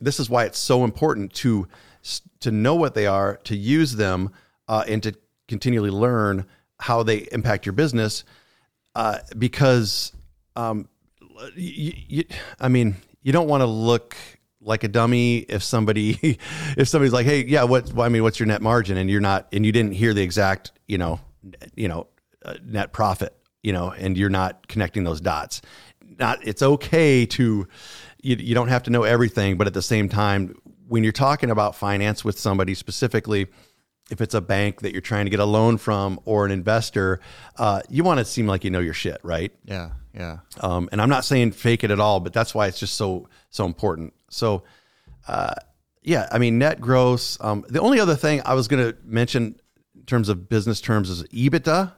this 0.00 0.20
is 0.20 0.30
why 0.30 0.44
it's 0.44 0.58
so 0.58 0.84
important 0.84 1.32
to 1.34 1.66
to 2.40 2.50
know 2.50 2.74
what 2.74 2.94
they 2.94 3.06
are, 3.06 3.36
to 3.44 3.54
use 3.56 3.96
them, 3.96 4.30
uh, 4.68 4.84
and 4.88 5.02
to 5.02 5.14
continually 5.48 5.90
learn 5.90 6.46
how 6.78 7.02
they 7.02 7.28
impact 7.32 7.66
your 7.66 7.74
business. 7.74 8.24
Uh, 8.94 9.18
because, 9.38 10.12
um, 10.56 10.88
I 11.38 12.68
mean, 12.68 12.96
you 13.22 13.32
don't 13.32 13.48
want 13.48 13.60
to 13.60 13.66
look 13.66 14.16
like 14.62 14.84
a 14.84 14.88
dummy 14.88 15.38
if 15.38 15.62
somebody 15.62 16.18
if 16.76 16.88
somebody's 16.88 17.12
like, 17.12 17.26
hey, 17.26 17.44
yeah, 17.44 17.64
what? 17.64 17.92
well, 17.92 18.06
I 18.06 18.08
mean, 18.08 18.22
what's 18.22 18.40
your 18.40 18.46
net 18.46 18.62
margin? 18.62 18.96
And 18.96 19.10
you're 19.10 19.20
not, 19.20 19.48
and 19.52 19.64
you 19.64 19.72
didn't 19.72 19.92
hear 19.92 20.14
the 20.14 20.22
exact, 20.22 20.72
you 20.86 20.98
know, 20.98 21.20
you 21.74 21.88
know, 21.88 22.08
uh, 22.44 22.54
net 22.64 22.92
profit, 22.92 23.34
you 23.62 23.72
know, 23.72 23.90
and 23.90 24.16
you're 24.16 24.30
not 24.30 24.66
connecting 24.68 25.04
those 25.04 25.20
dots. 25.20 25.62
Not, 26.18 26.46
it's 26.46 26.62
okay 26.62 27.24
to, 27.26 27.66
you, 28.22 28.36
you 28.36 28.54
don't 28.54 28.68
have 28.68 28.82
to 28.84 28.90
know 28.90 29.02
everything, 29.02 29.56
but 29.56 29.66
at 29.66 29.74
the 29.74 29.82
same 29.82 30.08
time, 30.08 30.54
when 30.88 31.02
you're 31.04 31.12
talking 31.12 31.50
about 31.50 31.76
finance 31.76 32.24
with 32.24 32.38
somebody 32.38 32.74
specifically, 32.74 33.46
if 34.10 34.20
it's 34.20 34.34
a 34.34 34.40
bank 34.40 34.80
that 34.80 34.92
you're 34.92 35.00
trying 35.00 35.26
to 35.26 35.30
get 35.30 35.40
a 35.40 35.44
loan 35.44 35.78
from 35.78 36.18
or 36.24 36.44
an 36.44 36.50
investor, 36.50 37.20
uh, 37.56 37.80
you 37.88 38.02
want 38.02 38.18
to 38.18 38.24
seem 38.24 38.46
like 38.46 38.64
you 38.64 38.70
know 38.70 38.80
your 38.80 38.94
shit, 38.94 39.18
right? 39.22 39.52
Yeah, 39.64 39.90
yeah. 40.12 40.38
Um, 40.60 40.88
and 40.90 41.00
I'm 41.00 41.08
not 41.08 41.24
saying 41.24 41.52
fake 41.52 41.84
it 41.84 41.90
at 41.90 42.00
all, 42.00 42.18
but 42.18 42.32
that's 42.32 42.54
why 42.54 42.66
it's 42.66 42.80
just 42.80 42.94
so 42.94 43.28
so 43.50 43.64
important. 43.66 44.12
So, 44.28 44.64
uh, 45.28 45.54
yeah, 46.02 46.28
I 46.32 46.38
mean 46.38 46.58
net 46.58 46.80
gross. 46.80 47.38
Um, 47.40 47.64
the 47.68 47.80
only 47.80 48.00
other 48.00 48.16
thing 48.16 48.42
I 48.44 48.54
was 48.54 48.66
going 48.66 48.92
to 48.92 48.98
mention 49.04 49.60
in 49.94 50.04
terms 50.06 50.28
of 50.28 50.48
business 50.48 50.80
terms 50.80 51.08
is 51.08 51.22
EBITDA, 51.24 51.92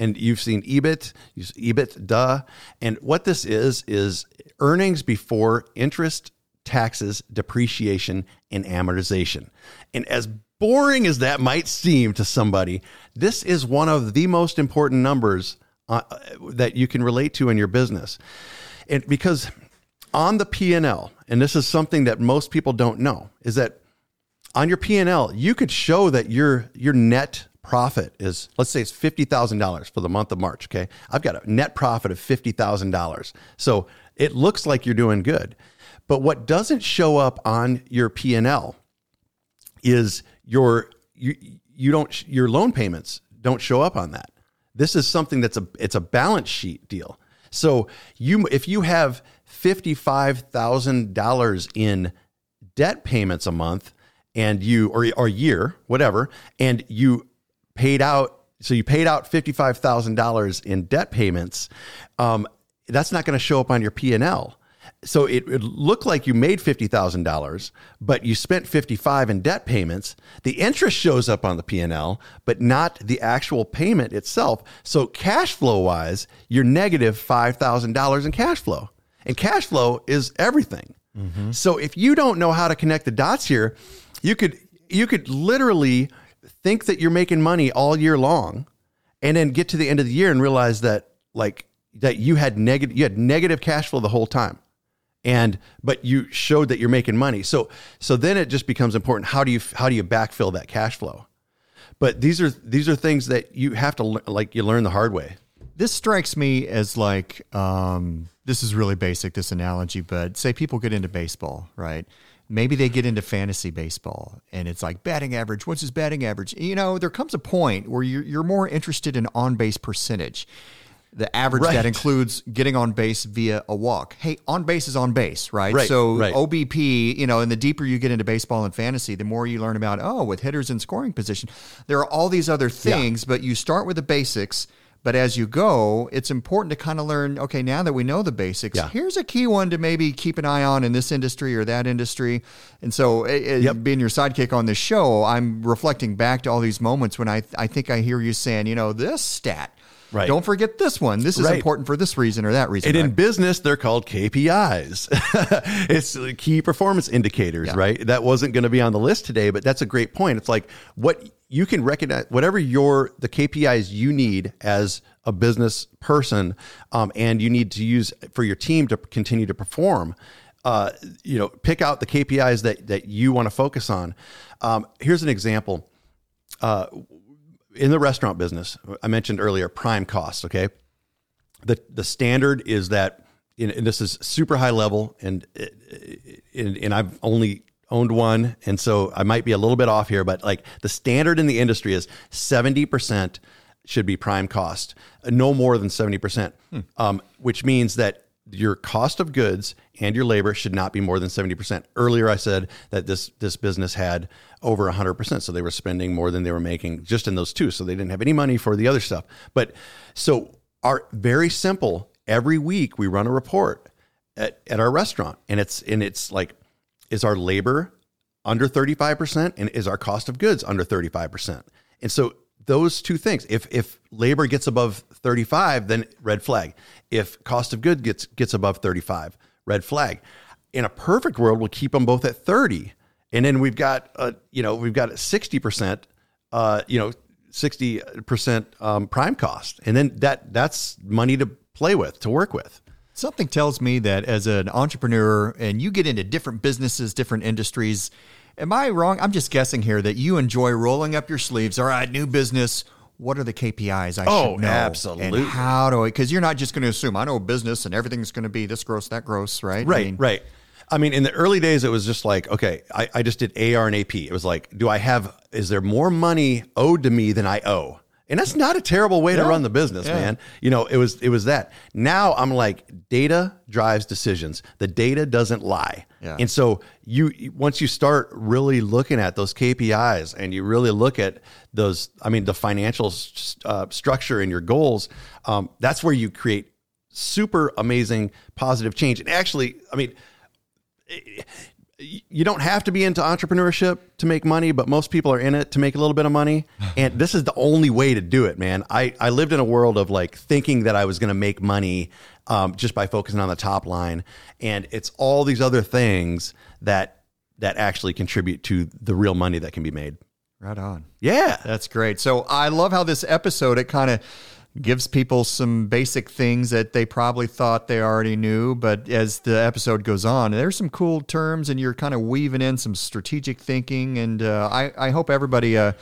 and 0.00 0.16
you've 0.16 0.40
seen 0.40 0.62
EBIT, 0.62 1.12
you 1.34 1.44
EBITDA, 1.44 2.44
and 2.80 2.96
what 2.98 3.24
this 3.24 3.44
is 3.44 3.82
is 3.86 4.26
earnings 4.60 5.02
before 5.02 5.66
interest, 5.74 6.32
taxes, 6.64 7.22
depreciation, 7.32 8.24
and 8.50 8.64
amortization. 8.64 9.48
And 9.92 10.06
as 10.06 10.28
boring 10.60 11.06
as 11.06 11.18
that 11.18 11.40
might 11.40 11.66
seem 11.66 12.12
to 12.14 12.24
somebody, 12.24 12.82
this 13.14 13.42
is 13.42 13.66
one 13.66 13.88
of 13.88 14.14
the 14.14 14.26
most 14.26 14.58
important 14.58 15.02
numbers 15.02 15.56
uh, 15.88 16.02
that 16.52 16.76
you 16.76 16.86
can 16.86 17.02
relate 17.02 17.34
to 17.34 17.48
in 17.48 17.58
your 17.58 17.66
business. 17.66 18.18
And 18.88 19.04
because 19.06 19.50
on 20.12 20.38
the 20.38 20.46
P&L, 20.46 21.12
and 21.28 21.42
this 21.42 21.56
is 21.56 21.66
something 21.66 22.04
that 22.04 22.20
most 22.20 22.50
people 22.50 22.72
don't 22.72 23.00
know, 23.00 23.30
is 23.42 23.56
that 23.56 23.80
on 24.54 24.68
your 24.68 24.78
P&L, 24.78 25.32
you 25.34 25.54
could 25.54 25.70
show 25.70 26.10
that 26.10 26.30
your 26.30 26.70
your 26.74 26.92
net 26.92 27.48
profit 27.64 28.14
is 28.20 28.48
let's 28.56 28.70
say 28.70 28.80
it's 28.80 28.92
$50,000 28.92 29.90
for 29.90 30.00
the 30.00 30.08
month 30.08 30.30
of 30.30 30.38
March, 30.38 30.66
okay? 30.66 30.88
I've 31.10 31.22
got 31.22 31.44
a 31.44 31.50
net 31.50 31.74
profit 31.74 32.12
of 32.12 32.18
$50,000. 32.18 33.32
So 33.56 33.86
it 34.14 34.34
looks 34.36 34.66
like 34.66 34.86
you're 34.86 34.94
doing 34.94 35.22
good. 35.22 35.56
But 36.06 36.22
what 36.22 36.46
doesn't 36.46 36.80
show 36.80 37.16
up 37.16 37.40
on 37.44 37.82
your 37.88 38.10
P&L 38.10 38.76
is 39.82 40.22
your 40.44 40.90
you 41.14 41.34
you 41.76 41.90
don't 41.90 42.26
your 42.28 42.48
loan 42.48 42.72
payments 42.72 43.20
don't 43.40 43.60
show 43.60 43.80
up 43.82 43.96
on 43.96 44.10
that. 44.12 44.30
This 44.74 44.96
is 44.96 45.06
something 45.06 45.40
that's 45.40 45.56
a 45.56 45.66
it's 45.78 45.94
a 45.94 46.00
balance 46.00 46.48
sheet 46.48 46.88
deal. 46.88 47.18
So 47.50 47.88
you 48.16 48.46
if 48.50 48.66
you 48.66 48.82
have 48.82 49.22
fifty 49.44 49.94
five 49.94 50.40
thousand 50.50 51.14
dollars 51.14 51.68
in 51.74 52.12
debt 52.74 53.04
payments 53.04 53.46
a 53.46 53.52
month 53.52 53.94
and 54.34 54.62
you 54.62 54.88
or 54.88 55.26
a 55.26 55.30
year 55.30 55.76
whatever 55.86 56.28
and 56.58 56.84
you 56.88 57.28
paid 57.74 58.02
out 58.02 58.40
so 58.60 58.72
you 58.72 58.84
paid 58.84 59.06
out 59.06 59.26
fifty 59.26 59.52
five 59.52 59.78
thousand 59.78 60.14
dollars 60.14 60.60
in 60.60 60.84
debt 60.84 61.10
payments, 61.10 61.68
um, 62.18 62.46
that's 62.88 63.12
not 63.12 63.24
going 63.24 63.38
to 63.38 63.44
show 63.44 63.60
up 63.60 63.70
on 63.70 63.82
your 63.82 63.90
P 63.90 64.14
and 64.14 64.24
L. 64.24 64.58
So 65.02 65.26
it 65.26 65.46
would 65.46 65.62
look 65.62 66.06
like 66.06 66.26
you 66.26 66.34
made 66.34 66.60
fifty 66.60 66.86
thousand 66.86 67.24
dollars, 67.24 67.72
but 68.00 68.24
you 68.24 68.34
spent 68.34 68.66
fifty 68.66 68.96
five 68.96 69.28
in 69.28 69.40
debt 69.40 69.66
payments. 69.66 70.16
The 70.44 70.52
interest 70.52 70.96
shows 70.96 71.28
up 71.28 71.44
on 71.44 71.56
the 71.56 71.62
P 71.62 71.80
and 71.80 71.92
L, 71.92 72.20
but 72.44 72.60
not 72.60 72.98
the 73.00 73.20
actual 73.20 73.64
payment 73.64 74.12
itself. 74.12 74.62
So 74.82 75.06
cash 75.06 75.54
flow 75.54 75.80
wise, 75.80 76.26
you're 76.48 76.64
negative 76.64 77.18
five 77.18 77.56
thousand 77.56 77.92
dollars 77.92 78.24
in 78.24 78.32
cash 78.32 78.60
flow, 78.60 78.90
and 79.26 79.36
cash 79.36 79.66
flow 79.66 80.02
is 80.06 80.32
everything. 80.38 80.94
So 81.52 81.76
if 81.76 81.96
you 81.96 82.16
don't 82.16 82.40
know 82.40 82.50
how 82.50 82.66
to 82.66 82.74
connect 82.74 83.04
the 83.04 83.12
dots 83.12 83.46
here, 83.46 83.76
you 84.22 84.34
could 84.34 84.58
you 84.88 85.06
could 85.06 85.28
literally 85.28 86.10
think 86.62 86.86
that 86.86 87.00
you're 87.00 87.10
making 87.10 87.42
money 87.42 87.72
all 87.72 87.96
year 87.96 88.18
long, 88.18 88.66
and 89.22 89.36
then 89.36 89.50
get 89.50 89.68
to 89.68 89.76
the 89.76 89.88
end 89.88 90.00
of 90.00 90.06
the 90.06 90.12
year 90.12 90.30
and 90.30 90.40
realize 90.40 90.80
that 90.82 91.08
like 91.32 91.66
that 91.94 92.16
you 92.16 92.36
had 92.36 92.58
negative 92.58 92.96
you 92.96 93.04
had 93.04 93.18
negative 93.18 93.60
cash 93.60 93.88
flow 93.88 94.00
the 94.00 94.08
whole 94.08 94.26
time. 94.26 94.58
And 95.24 95.58
but 95.82 96.04
you 96.04 96.30
showed 96.30 96.68
that 96.68 96.78
you're 96.78 96.90
making 96.90 97.16
money. 97.16 97.42
So 97.42 97.68
so 97.98 98.16
then 98.16 98.36
it 98.36 98.46
just 98.46 98.66
becomes 98.66 98.94
important. 98.94 99.26
How 99.26 99.44
do 99.44 99.50
you 99.50 99.60
how 99.74 99.88
do 99.88 99.94
you 99.94 100.04
backfill 100.04 100.52
that 100.52 100.68
cash 100.68 100.96
flow? 100.96 101.26
But 101.98 102.20
these 102.20 102.40
are 102.40 102.50
these 102.50 102.88
are 102.88 102.96
things 102.96 103.28
that 103.28 103.54
you 103.54 103.72
have 103.72 103.96
to 103.96 104.02
like 104.02 104.54
you 104.54 104.62
learn 104.62 104.84
the 104.84 104.90
hard 104.90 105.12
way. 105.12 105.36
This 105.76 105.92
strikes 105.92 106.36
me 106.36 106.68
as 106.68 106.96
like 106.96 107.42
um, 107.54 108.28
this 108.44 108.62
is 108.62 108.74
really 108.74 108.94
basic 108.94 109.34
this 109.34 109.50
analogy, 109.50 110.00
but 110.00 110.36
say 110.36 110.52
people 110.52 110.78
get 110.78 110.92
into 110.92 111.08
baseball, 111.08 111.68
right? 111.76 112.06
Maybe 112.54 112.76
they 112.76 112.88
get 112.88 113.04
into 113.04 113.20
fantasy 113.20 113.72
baseball, 113.72 114.40
and 114.52 114.68
it's 114.68 114.80
like 114.80 115.02
batting 115.02 115.34
average. 115.34 115.66
What's 115.66 115.80
his 115.80 115.90
batting 115.90 116.24
average? 116.24 116.54
You 116.56 116.76
know, 116.76 116.98
there 116.98 117.10
comes 117.10 117.34
a 117.34 117.38
point 117.40 117.88
where 117.88 118.04
you're 118.04 118.22
you're 118.22 118.44
more 118.44 118.68
interested 118.68 119.16
in 119.16 119.26
on 119.34 119.56
base 119.56 119.76
percentage. 119.76 120.46
The 121.12 121.34
average 121.34 121.64
Right. 121.64 121.74
that 121.74 121.84
includes 121.86 122.42
getting 122.52 122.76
on 122.76 122.92
base 122.92 123.24
via 123.24 123.64
a 123.68 123.74
walk. 123.74 124.14
Hey, 124.20 124.36
on 124.46 124.62
base 124.62 124.86
is 124.86 124.94
on 124.94 125.12
base, 125.12 125.52
right? 125.52 125.74
Right, 125.74 125.88
So 125.88 126.14
right. 126.16 126.32
OBP, 126.34 127.16
you 127.16 127.26
know, 127.26 127.40
and 127.40 127.50
the 127.50 127.56
deeper 127.56 127.84
you 127.84 127.98
get 127.98 128.10
into 128.12 128.24
baseball 128.24 128.64
and 128.64 128.72
fantasy, 128.74 129.14
the 129.16 129.24
more 129.24 129.46
you 129.48 129.60
learn 129.60 129.76
about, 129.76 129.98
oh, 130.00 130.22
with 130.24 130.40
hitters 130.40 130.70
in 130.70 130.78
scoring 130.80 131.12
position, 131.12 131.48
there 131.88 131.98
are 131.98 132.08
all 132.10 132.28
these 132.28 132.48
other 132.48 132.68
things, 132.70 133.24
but 133.24 133.42
you 133.42 133.54
start 133.56 133.84
with 133.86 133.96
the 133.96 134.02
basics. 134.02 134.66
But 135.04 135.14
as 135.14 135.36
you 135.36 135.46
go, 135.46 136.08
it's 136.12 136.30
important 136.30 136.70
to 136.70 136.76
kind 136.76 136.98
of 136.98 137.06
learn, 137.06 137.38
okay, 137.38 137.62
now 137.62 137.82
that 137.84 137.92
we 137.92 138.02
know 138.04 138.22
the 138.22 138.32
basics, 138.32 138.76
Yeah. 138.76 138.88
here's 138.88 139.16
a 139.18 139.22
key 139.22 139.46
one 139.46 139.68
to 139.70 139.78
maybe 139.78 140.12
keep 140.12 140.38
an 140.38 140.46
eye 140.46 140.64
on 140.64 140.82
in 140.82 140.92
this 140.92 141.12
industry 141.12 141.54
or 141.54 141.64
that 141.66 141.86
industry. 141.86 142.42
And 142.82 142.92
so, 142.92 143.24
eh, 143.24 143.60
eh, 143.68 143.72
being 143.74 144.00
your 144.00 144.08
sidekick 144.08 144.52
on 144.54 144.64
this 144.66 144.78
show, 144.78 145.22
I'm 145.22 145.62
reflecting 145.62 146.16
back 146.16 146.42
to 146.42 146.50
all 146.50 146.60
these 146.60 146.80
moments 146.80 147.18
when 147.18 147.28
I, 147.28 147.42
I 147.56 147.66
think 147.66 147.90
I 147.90 148.00
hear 148.00 148.20
you 148.20 148.32
saying, 148.32 148.66
you 148.66 148.74
know, 148.74 148.92
this 148.94 149.20
stat. 149.20 149.70
Right. 150.10 150.28
Don't 150.28 150.44
forget 150.44 150.78
this 150.78 151.00
one. 151.00 151.18
This 151.18 151.38
is 151.38 151.44
Right. 151.44 151.56
important 151.56 151.86
for 151.88 151.96
this 151.96 152.16
reason 152.16 152.44
or 152.44 152.52
that 152.52 152.70
reason. 152.70 152.88
and 152.88 152.96
in 152.96 153.10
business 153.10 153.58
they're 153.58 153.76
called 153.76 154.06
kpis 154.06 155.08
it's 155.90 156.16
key 156.40 156.62
performance 156.62 157.08
indicators 157.08 157.66
Yeah. 157.68 157.74
right 157.76 158.06
that 158.06 158.22
wasn't 158.22 158.54
going 158.54 158.62
to 158.62 158.70
be 158.70 158.80
on 158.80 158.92
the 158.92 158.98
list 159.00 159.24
today 159.26 159.50
but 159.50 159.64
that's 159.64 159.82
a 159.82 159.86
great 159.86 160.14
point 160.14 160.38
it's 160.38 160.48
like 160.48 160.68
what 160.94 161.20
you 161.48 161.66
can 161.66 161.84
recognize 161.84 162.26
whatever 162.30 162.58
your 162.58 163.12
the 163.18 163.28
kpis 163.28 163.90
you 163.90 164.12
need 164.12 164.52
as 164.60 165.02
a 165.24 165.32
business 165.32 165.86
person 166.00 166.54
um, 166.92 167.12
and 167.14 167.40
you 167.40 167.50
need 167.50 167.70
to 167.70 167.84
use 167.84 168.12
for 168.32 168.42
your 168.42 168.56
team 168.56 168.88
to 168.88 168.96
continue 168.96 169.46
to 169.46 169.54
perform 169.54 170.14
uh, 170.64 170.90
you 171.22 171.38
know 171.38 171.48
pick 171.48 171.82
out 171.82 172.00
the 172.00 172.06
kpis 172.06 172.62
that 172.62 172.86
that 172.86 173.06
you 173.06 173.32
want 173.32 173.46
to 173.46 173.50
focus 173.50 173.90
on. 173.90 174.14
Um, 174.60 174.86
here's 175.00 175.22
an 175.22 175.28
example. 175.28 175.88
Uh, 176.60 176.86
in 177.74 177.90
the 177.90 177.98
restaurant 177.98 178.38
business 178.38 178.78
i 179.02 179.08
mentioned 179.08 179.40
earlier 179.40 179.68
prime 179.68 180.04
costs 180.04 180.44
okay? 180.44 180.68
The 181.64 181.78
the 181.90 182.04
standard 182.04 182.62
is 182.66 182.90
that 182.90 183.26
and 183.58 183.86
this 183.86 184.00
is 184.00 184.18
super 184.20 184.56
high 184.56 184.70
level 184.70 185.16
and 185.20 185.46
and, 186.54 186.76
and 186.78 186.94
I've 186.94 187.18
only 187.22 187.64
owned 187.90 188.12
one, 188.12 188.56
and 188.66 188.78
so 188.78 189.12
I 189.14 189.22
might 189.22 189.44
be 189.44 189.52
a 189.52 189.58
little 189.58 189.76
bit 189.76 189.88
off 189.88 190.08
here, 190.08 190.24
but 190.24 190.42
like 190.42 190.64
the 190.82 190.88
standard 190.88 191.38
in 191.38 191.46
the 191.46 191.60
industry 191.60 191.94
is 191.94 192.08
seventy 192.30 192.86
percent 192.86 193.40
should 193.86 194.06
be 194.06 194.16
prime 194.16 194.48
cost, 194.48 194.94
no 195.24 195.52
more 195.54 195.78
than 195.78 195.90
seventy 195.90 196.18
percent, 196.18 196.54
hmm. 196.70 196.80
um, 196.96 197.22
which 197.38 197.64
means 197.64 197.96
that 197.96 198.24
your 198.50 198.76
cost 198.76 199.20
of 199.20 199.32
goods 199.32 199.74
and 200.00 200.14
your 200.14 200.24
labor 200.24 200.52
should 200.52 200.74
not 200.74 200.92
be 200.92 201.00
more 201.00 201.18
than 201.18 201.30
70%. 201.30 201.84
Earlier 201.96 202.28
I 202.28 202.36
said 202.36 202.68
that 202.90 203.06
this 203.06 203.30
this 203.38 203.56
business 203.56 203.94
had 203.94 204.28
over 204.62 204.90
100%, 204.90 205.42
so 205.42 205.52
they 205.52 205.62
were 205.62 205.70
spending 205.70 206.14
more 206.14 206.30
than 206.30 206.42
they 206.42 206.52
were 206.52 206.60
making 206.60 207.04
just 207.04 207.26
in 207.26 207.34
those 207.34 207.52
two, 207.52 207.70
so 207.70 207.84
they 207.84 207.94
didn't 207.94 208.10
have 208.10 208.22
any 208.22 208.32
money 208.32 208.56
for 208.56 208.76
the 208.76 208.86
other 208.86 209.00
stuff. 209.00 209.24
But 209.54 209.72
so 210.14 210.58
our 210.82 211.06
very 211.12 211.48
simple 211.48 212.10
every 212.26 212.58
week 212.58 212.98
we 212.98 213.06
run 213.06 213.26
a 213.26 213.30
report 213.30 213.90
at, 214.36 214.60
at 214.66 214.80
our 214.80 214.90
restaurant 214.90 215.38
and 215.48 215.60
it's 215.60 215.82
and 215.82 216.02
it's 216.02 216.32
like 216.32 216.54
is 217.14 217.24
our 217.24 217.36
labor 217.36 217.94
under 218.44 218.68
35% 218.68 219.54
and 219.56 219.70
is 219.70 219.88
our 219.88 219.96
cost 219.96 220.28
of 220.28 220.38
goods 220.38 220.62
under 220.64 220.84
35%. 220.84 221.62
And 222.02 222.12
so 222.12 222.34
those 222.66 223.00
two 223.00 223.16
things. 223.16 223.46
If 223.48 223.66
if 223.70 224.00
labor 224.10 224.46
gets 224.46 224.66
above 224.66 225.04
35, 225.12 225.86
then 225.88 226.04
red 226.20 226.42
flag. 226.42 226.74
If 227.10 227.42
cost 227.44 227.72
of 227.72 227.80
good 227.80 228.02
gets 228.02 228.26
gets 228.26 228.54
above 228.54 228.78
35, 228.78 229.36
red 229.66 229.84
flag. 229.84 230.20
In 230.72 230.84
a 230.84 230.88
perfect 230.88 231.38
world, 231.38 231.60
we'll 231.60 231.68
keep 231.68 231.92
them 231.92 232.04
both 232.04 232.24
at 232.24 232.36
30. 232.36 232.92
And 233.32 233.44
then 233.44 233.60
we've 233.60 233.76
got 233.76 234.10
a, 234.16 234.34
you 234.50 234.62
know, 234.62 234.74
we've 234.74 234.92
got 234.92 235.10
60%, 235.10 236.02
uh, 236.52 236.82
you 236.86 236.98
know, 236.98 237.12
60% 237.50 238.82
um, 238.82 239.08
prime 239.08 239.34
cost. 239.34 239.80
And 239.84 239.96
then 239.96 240.16
that 240.16 240.52
that's 240.52 240.96
money 241.02 241.36
to 241.36 241.46
play 241.46 241.94
with, 241.94 242.18
to 242.20 242.30
work 242.30 242.54
with. 242.54 242.80
Something 243.14 243.48
tells 243.48 243.80
me 243.80 244.00
that 244.00 244.24
as 244.24 244.46
an 244.46 244.68
entrepreneur 244.68 245.54
and 245.58 245.80
you 245.80 245.90
get 245.90 246.06
into 246.06 246.24
different 246.24 246.62
businesses, 246.62 247.14
different 247.14 247.44
industries, 247.44 248.10
Am 248.56 248.72
I 248.72 248.90
wrong? 248.90 249.18
I'm 249.20 249.32
just 249.32 249.50
guessing 249.50 249.82
here 249.82 250.00
that 250.00 250.16
you 250.16 250.36
enjoy 250.36 250.70
rolling 250.70 251.16
up 251.16 251.28
your 251.28 251.38
sleeves. 251.38 251.78
All 251.78 251.86
right, 251.86 252.08
new 252.10 252.26
business. 252.26 252.84
What 253.16 253.38
are 253.38 253.44
the 253.44 253.52
KPIs 253.52 254.18
I 254.18 254.26
oh, 254.26 254.54
should 254.54 254.62
know? 254.62 254.68
absolutely. 254.68 255.40
And 255.40 255.48
how 255.48 255.90
do 255.90 256.04
I? 256.04 256.08
Because 256.08 256.30
you're 256.30 256.40
not 256.40 256.56
just 256.56 256.74
going 256.74 256.82
to 256.82 256.88
assume 256.88 257.16
I 257.16 257.24
know 257.24 257.38
business 257.40 257.84
and 257.86 257.94
everything's 257.94 258.32
going 258.32 258.44
to 258.44 258.48
be 258.48 258.66
this 258.66 258.84
gross, 258.84 259.08
that 259.08 259.24
gross, 259.24 259.62
right? 259.62 259.86
Right, 259.86 260.00
I 260.00 260.04
mean, 260.04 260.16
right. 260.16 260.42
I 260.90 260.98
mean, 260.98 261.12
in 261.12 261.22
the 261.22 261.32
early 261.32 261.60
days, 261.60 261.82
it 261.82 261.88
was 261.88 262.04
just 262.04 262.24
like, 262.24 262.48
okay, 262.48 262.82
I, 262.94 263.08
I 263.14 263.22
just 263.22 263.38
did 263.38 263.56
AR 263.56 263.86
and 263.86 263.96
AP. 263.96 264.14
It 264.16 264.32
was 264.32 264.44
like, 264.44 264.76
do 264.76 264.88
I 264.88 264.98
have? 264.98 265.40
Is 265.50 265.68
there 265.68 265.80
more 265.80 266.10
money 266.10 266.64
owed 266.76 267.04
to 267.04 267.10
me 267.10 267.32
than 267.32 267.46
I 267.46 267.60
owe? 267.64 268.00
And 268.28 268.40
that's 268.40 268.56
not 268.56 268.74
a 268.74 268.80
terrible 268.80 269.20
way 269.20 269.36
yeah. 269.36 269.42
to 269.42 269.48
run 269.48 269.62
the 269.62 269.70
business, 269.70 270.06
yeah. 270.06 270.14
man. 270.14 270.38
You 270.62 270.70
know, 270.70 270.86
it 270.86 270.96
was 270.96 271.20
it 271.20 271.28
was 271.28 271.44
that. 271.44 271.72
Now 271.92 272.32
I'm 272.34 272.52
like 272.52 272.84
data 273.10 273.54
drives 273.68 274.06
decisions. 274.06 274.62
The 274.78 274.86
data 274.86 275.26
doesn't 275.26 275.62
lie. 275.62 276.06
Yeah. 276.22 276.36
And 276.40 276.50
so 276.50 276.80
you 277.04 277.52
once 277.54 277.82
you 277.82 277.86
start 277.86 278.30
really 278.32 278.80
looking 278.80 279.20
at 279.20 279.36
those 279.36 279.52
KPIs 279.52 280.34
and 280.38 280.54
you 280.54 280.64
really 280.64 280.90
look 280.90 281.18
at 281.18 281.40
those 281.74 282.08
I 282.22 282.30
mean 282.30 282.44
the 282.44 282.54
financial 282.54 283.12
uh, 283.66 283.86
structure 283.90 284.40
and 284.40 284.50
your 284.50 284.62
goals, 284.62 285.10
um, 285.44 285.68
that's 285.80 286.02
where 286.02 286.14
you 286.14 286.30
create 286.30 286.72
super 287.10 287.72
amazing 287.76 288.30
positive 288.54 288.94
change. 288.94 289.20
And 289.20 289.28
actually, 289.28 289.76
I 289.92 289.96
mean 289.96 290.14
you 291.98 292.44
don't 292.44 292.60
have 292.60 292.84
to 292.84 292.92
be 292.92 293.04
into 293.04 293.20
entrepreneurship 293.20 293.98
to 294.18 294.26
make 294.26 294.44
money, 294.44 294.72
but 294.72 294.88
most 294.88 295.10
people 295.10 295.32
are 295.32 295.38
in 295.38 295.54
it 295.54 295.70
to 295.72 295.78
make 295.78 295.94
a 295.94 295.98
little 295.98 296.14
bit 296.14 296.26
of 296.26 296.32
money. 296.32 296.66
And 296.96 297.18
this 297.18 297.34
is 297.34 297.42
the 297.42 297.54
only 297.56 297.90
way 297.90 298.14
to 298.14 298.20
do 298.20 298.44
it, 298.44 298.56
man. 298.56 298.84
I, 298.88 299.14
I 299.18 299.30
lived 299.30 299.52
in 299.52 299.58
a 299.58 299.64
world 299.64 299.98
of 299.98 300.10
like 300.10 300.36
thinking 300.36 300.84
that 300.84 300.94
I 300.94 301.06
was 301.06 301.18
going 301.18 301.28
to 301.28 301.34
make 301.34 301.60
money 301.60 302.10
um, 302.46 302.76
just 302.76 302.94
by 302.94 303.08
focusing 303.08 303.40
on 303.40 303.48
the 303.48 303.56
top 303.56 303.84
line. 303.84 304.22
And 304.60 304.86
it's 304.92 305.10
all 305.16 305.42
these 305.42 305.60
other 305.60 305.82
things 305.82 306.54
that 306.82 307.22
that 307.58 307.76
actually 307.76 308.12
contribute 308.12 308.62
to 308.64 308.88
the 309.00 309.14
real 309.14 309.34
money 309.34 309.58
that 309.58 309.72
can 309.72 309.82
be 309.82 309.90
made. 309.90 310.16
Right 310.60 310.78
on. 310.78 311.04
Yeah. 311.20 311.56
That's 311.64 311.88
great. 311.88 312.20
So 312.20 312.42
I 312.42 312.68
love 312.68 312.92
how 312.92 313.04
this 313.04 313.24
episode, 313.26 313.78
it 313.78 313.84
kind 313.84 314.10
of 314.10 314.20
gives 314.80 315.06
people 315.06 315.44
some 315.44 315.86
basic 315.86 316.28
things 316.28 316.70
that 316.70 316.92
they 316.92 317.06
probably 317.06 317.46
thought 317.46 317.86
they 317.86 318.00
already 318.00 318.34
knew. 318.34 318.74
But 318.74 319.08
as 319.08 319.40
the 319.40 319.56
episode 319.56 320.02
goes 320.02 320.24
on, 320.24 320.50
there's 320.50 320.76
some 320.76 320.90
cool 320.90 321.20
terms, 321.20 321.70
and 321.70 321.78
you're 321.78 321.94
kind 321.94 322.14
of 322.14 322.20
weaving 322.20 322.62
in 322.62 322.76
some 322.76 322.94
strategic 322.94 323.60
thinking. 323.60 324.18
And 324.18 324.42
uh, 324.42 324.68
I, 324.72 324.92
I 324.98 325.10
hope 325.10 325.30
everybody 325.30 325.78
uh, 325.78 325.92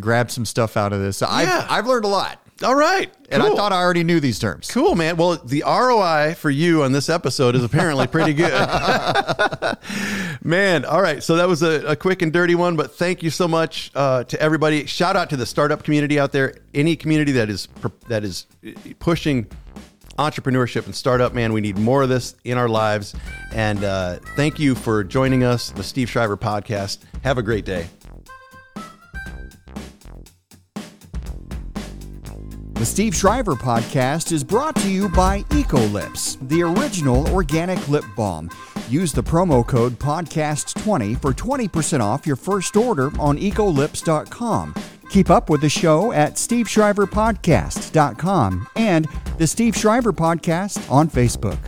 grabs 0.00 0.34
some 0.34 0.44
stuff 0.44 0.76
out 0.76 0.92
of 0.92 1.00
this. 1.00 1.22
I've, 1.22 1.48
yeah. 1.48 1.66
I've 1.70 1.86
learned 1.86 2.04
a 2.04 2.08
lot. 2.08 2.42
All 2.62 2.74
right. 2.74 3.12
And 3.30 3.42
I 3.42 3.50
thought 3.50 3.72
I 3.72 3.76
already 3.76 4.02
knew 4.02 4.20
these 4.20 4.38
terms. 4.38 4.68
Cool, 4.70 4.96
man. 4.96 5.16
Well, 5.16 5.36
the 5.36 5.62
ROI 5.64 6.34
for 6.34 6.50
you 6.50 6.82
on 6.82 6.92
this 6.92 7.08
episode 7.08 7.54
is 7.54 7.62
apparently 7.62 8.06
pretty 8.06 8.32
good. 8.32 8.52
man, 10.42 10.84
all 10.84 11.00
right. 11.00 11.22
So 11.22 11.36
that 11.36 11.46
was 11.46 11.62
a, 11.62 11.86
a, 11.86 11.96
quick 11.96 12.22
and 12.22 12.32
dirty 12.32 12.54
one, 12.54 12.74
but 12.74 12.96
thank 12.96 13.22
you 13.22 13.30
so 13.30 13.46
much 13.46 13.92
uh, 13.94 14.24
to 14.24 14.40
everybody. 14.40 14.86
Shout 14.86 15.14
out 15.14 15.30
to 15.30 15.36
the 15.36 15.46
startup 15.46 15.84
community 15.84 16.18
out 16.18 16.32
there. 16.32 16.54
Any 16.74 16.96
community 16.96 17.32
that 17.32 17.48
is 17.48 17.68
that 18.08 18.24
is 18.24 18.46
pushing 18.98 19.46
entrepreneurship 20.18 20.86
and 20.86 20.94
startup, 20.94 21.32
man. 21.34 21.52
We 21.52 21.60
need 21.60 21.78
more 21.78 22.02
of 22.02 22.08
this 22.08 22.34
in 22.44 22.58
our 22.58 22.68
lives. 22.68 23.14
And 23.52 23.84
uh, 23.84 24.18
thank 24.36 24.58
you 24.58 24.74
for 24.74 25.04
joining 25.04 25.44
us, 25.44 25.70
the 25.70 25.84
Steve 25.84 26.10
Shriver 26.10 26.36
podcast. 26.36 26.98
Have 27.22 27.38
a 27.38 27.42
great 27.42 27.64
day. 27.64 27.88
The 32.78 32.86
Steve 32.86 33.12
Shriver 33.12 33.56
podcast 33.56 34.30
is 34.30 34.44
brought 34.44 34.76
to 34.76 34.88
you 34.88 35.08
by 35.08 35.42
Ecolips, 35.50 36.38
the 36.48 36.62
original 36.62 37.28
organic 37.30 37.88
lip 37.88 38.04
balm. 38.16 38.48
Use 38.88 39.12
the 39.12 39.20
promo 39.20 39.66
code 39.66 39.98
PODCAST20 39.98 41.20
for 41.20 41.32
20% 41.32 41.98
off 41.98 42.24
your 42.24 42.36
first 42.36 42.76
order 42.76 43.06
on 43.18 43.36
ecolips.com. 43.36 44.74
Keep 45.10 45.28
up 45.28 45.50
with 45.50 45.60
the 45.60 45.68
show 45.68 46.12
at 46.12 46.34
steveshriverpodcast.com 46.34 48.68
and 48.76 49.08
the 49.38 49.46
Steve 49.48 49.76
Shriver 49.76 50.12
Podcast 50.12 50.88
on 50.88 51.10
Facebook. 51.10 51.58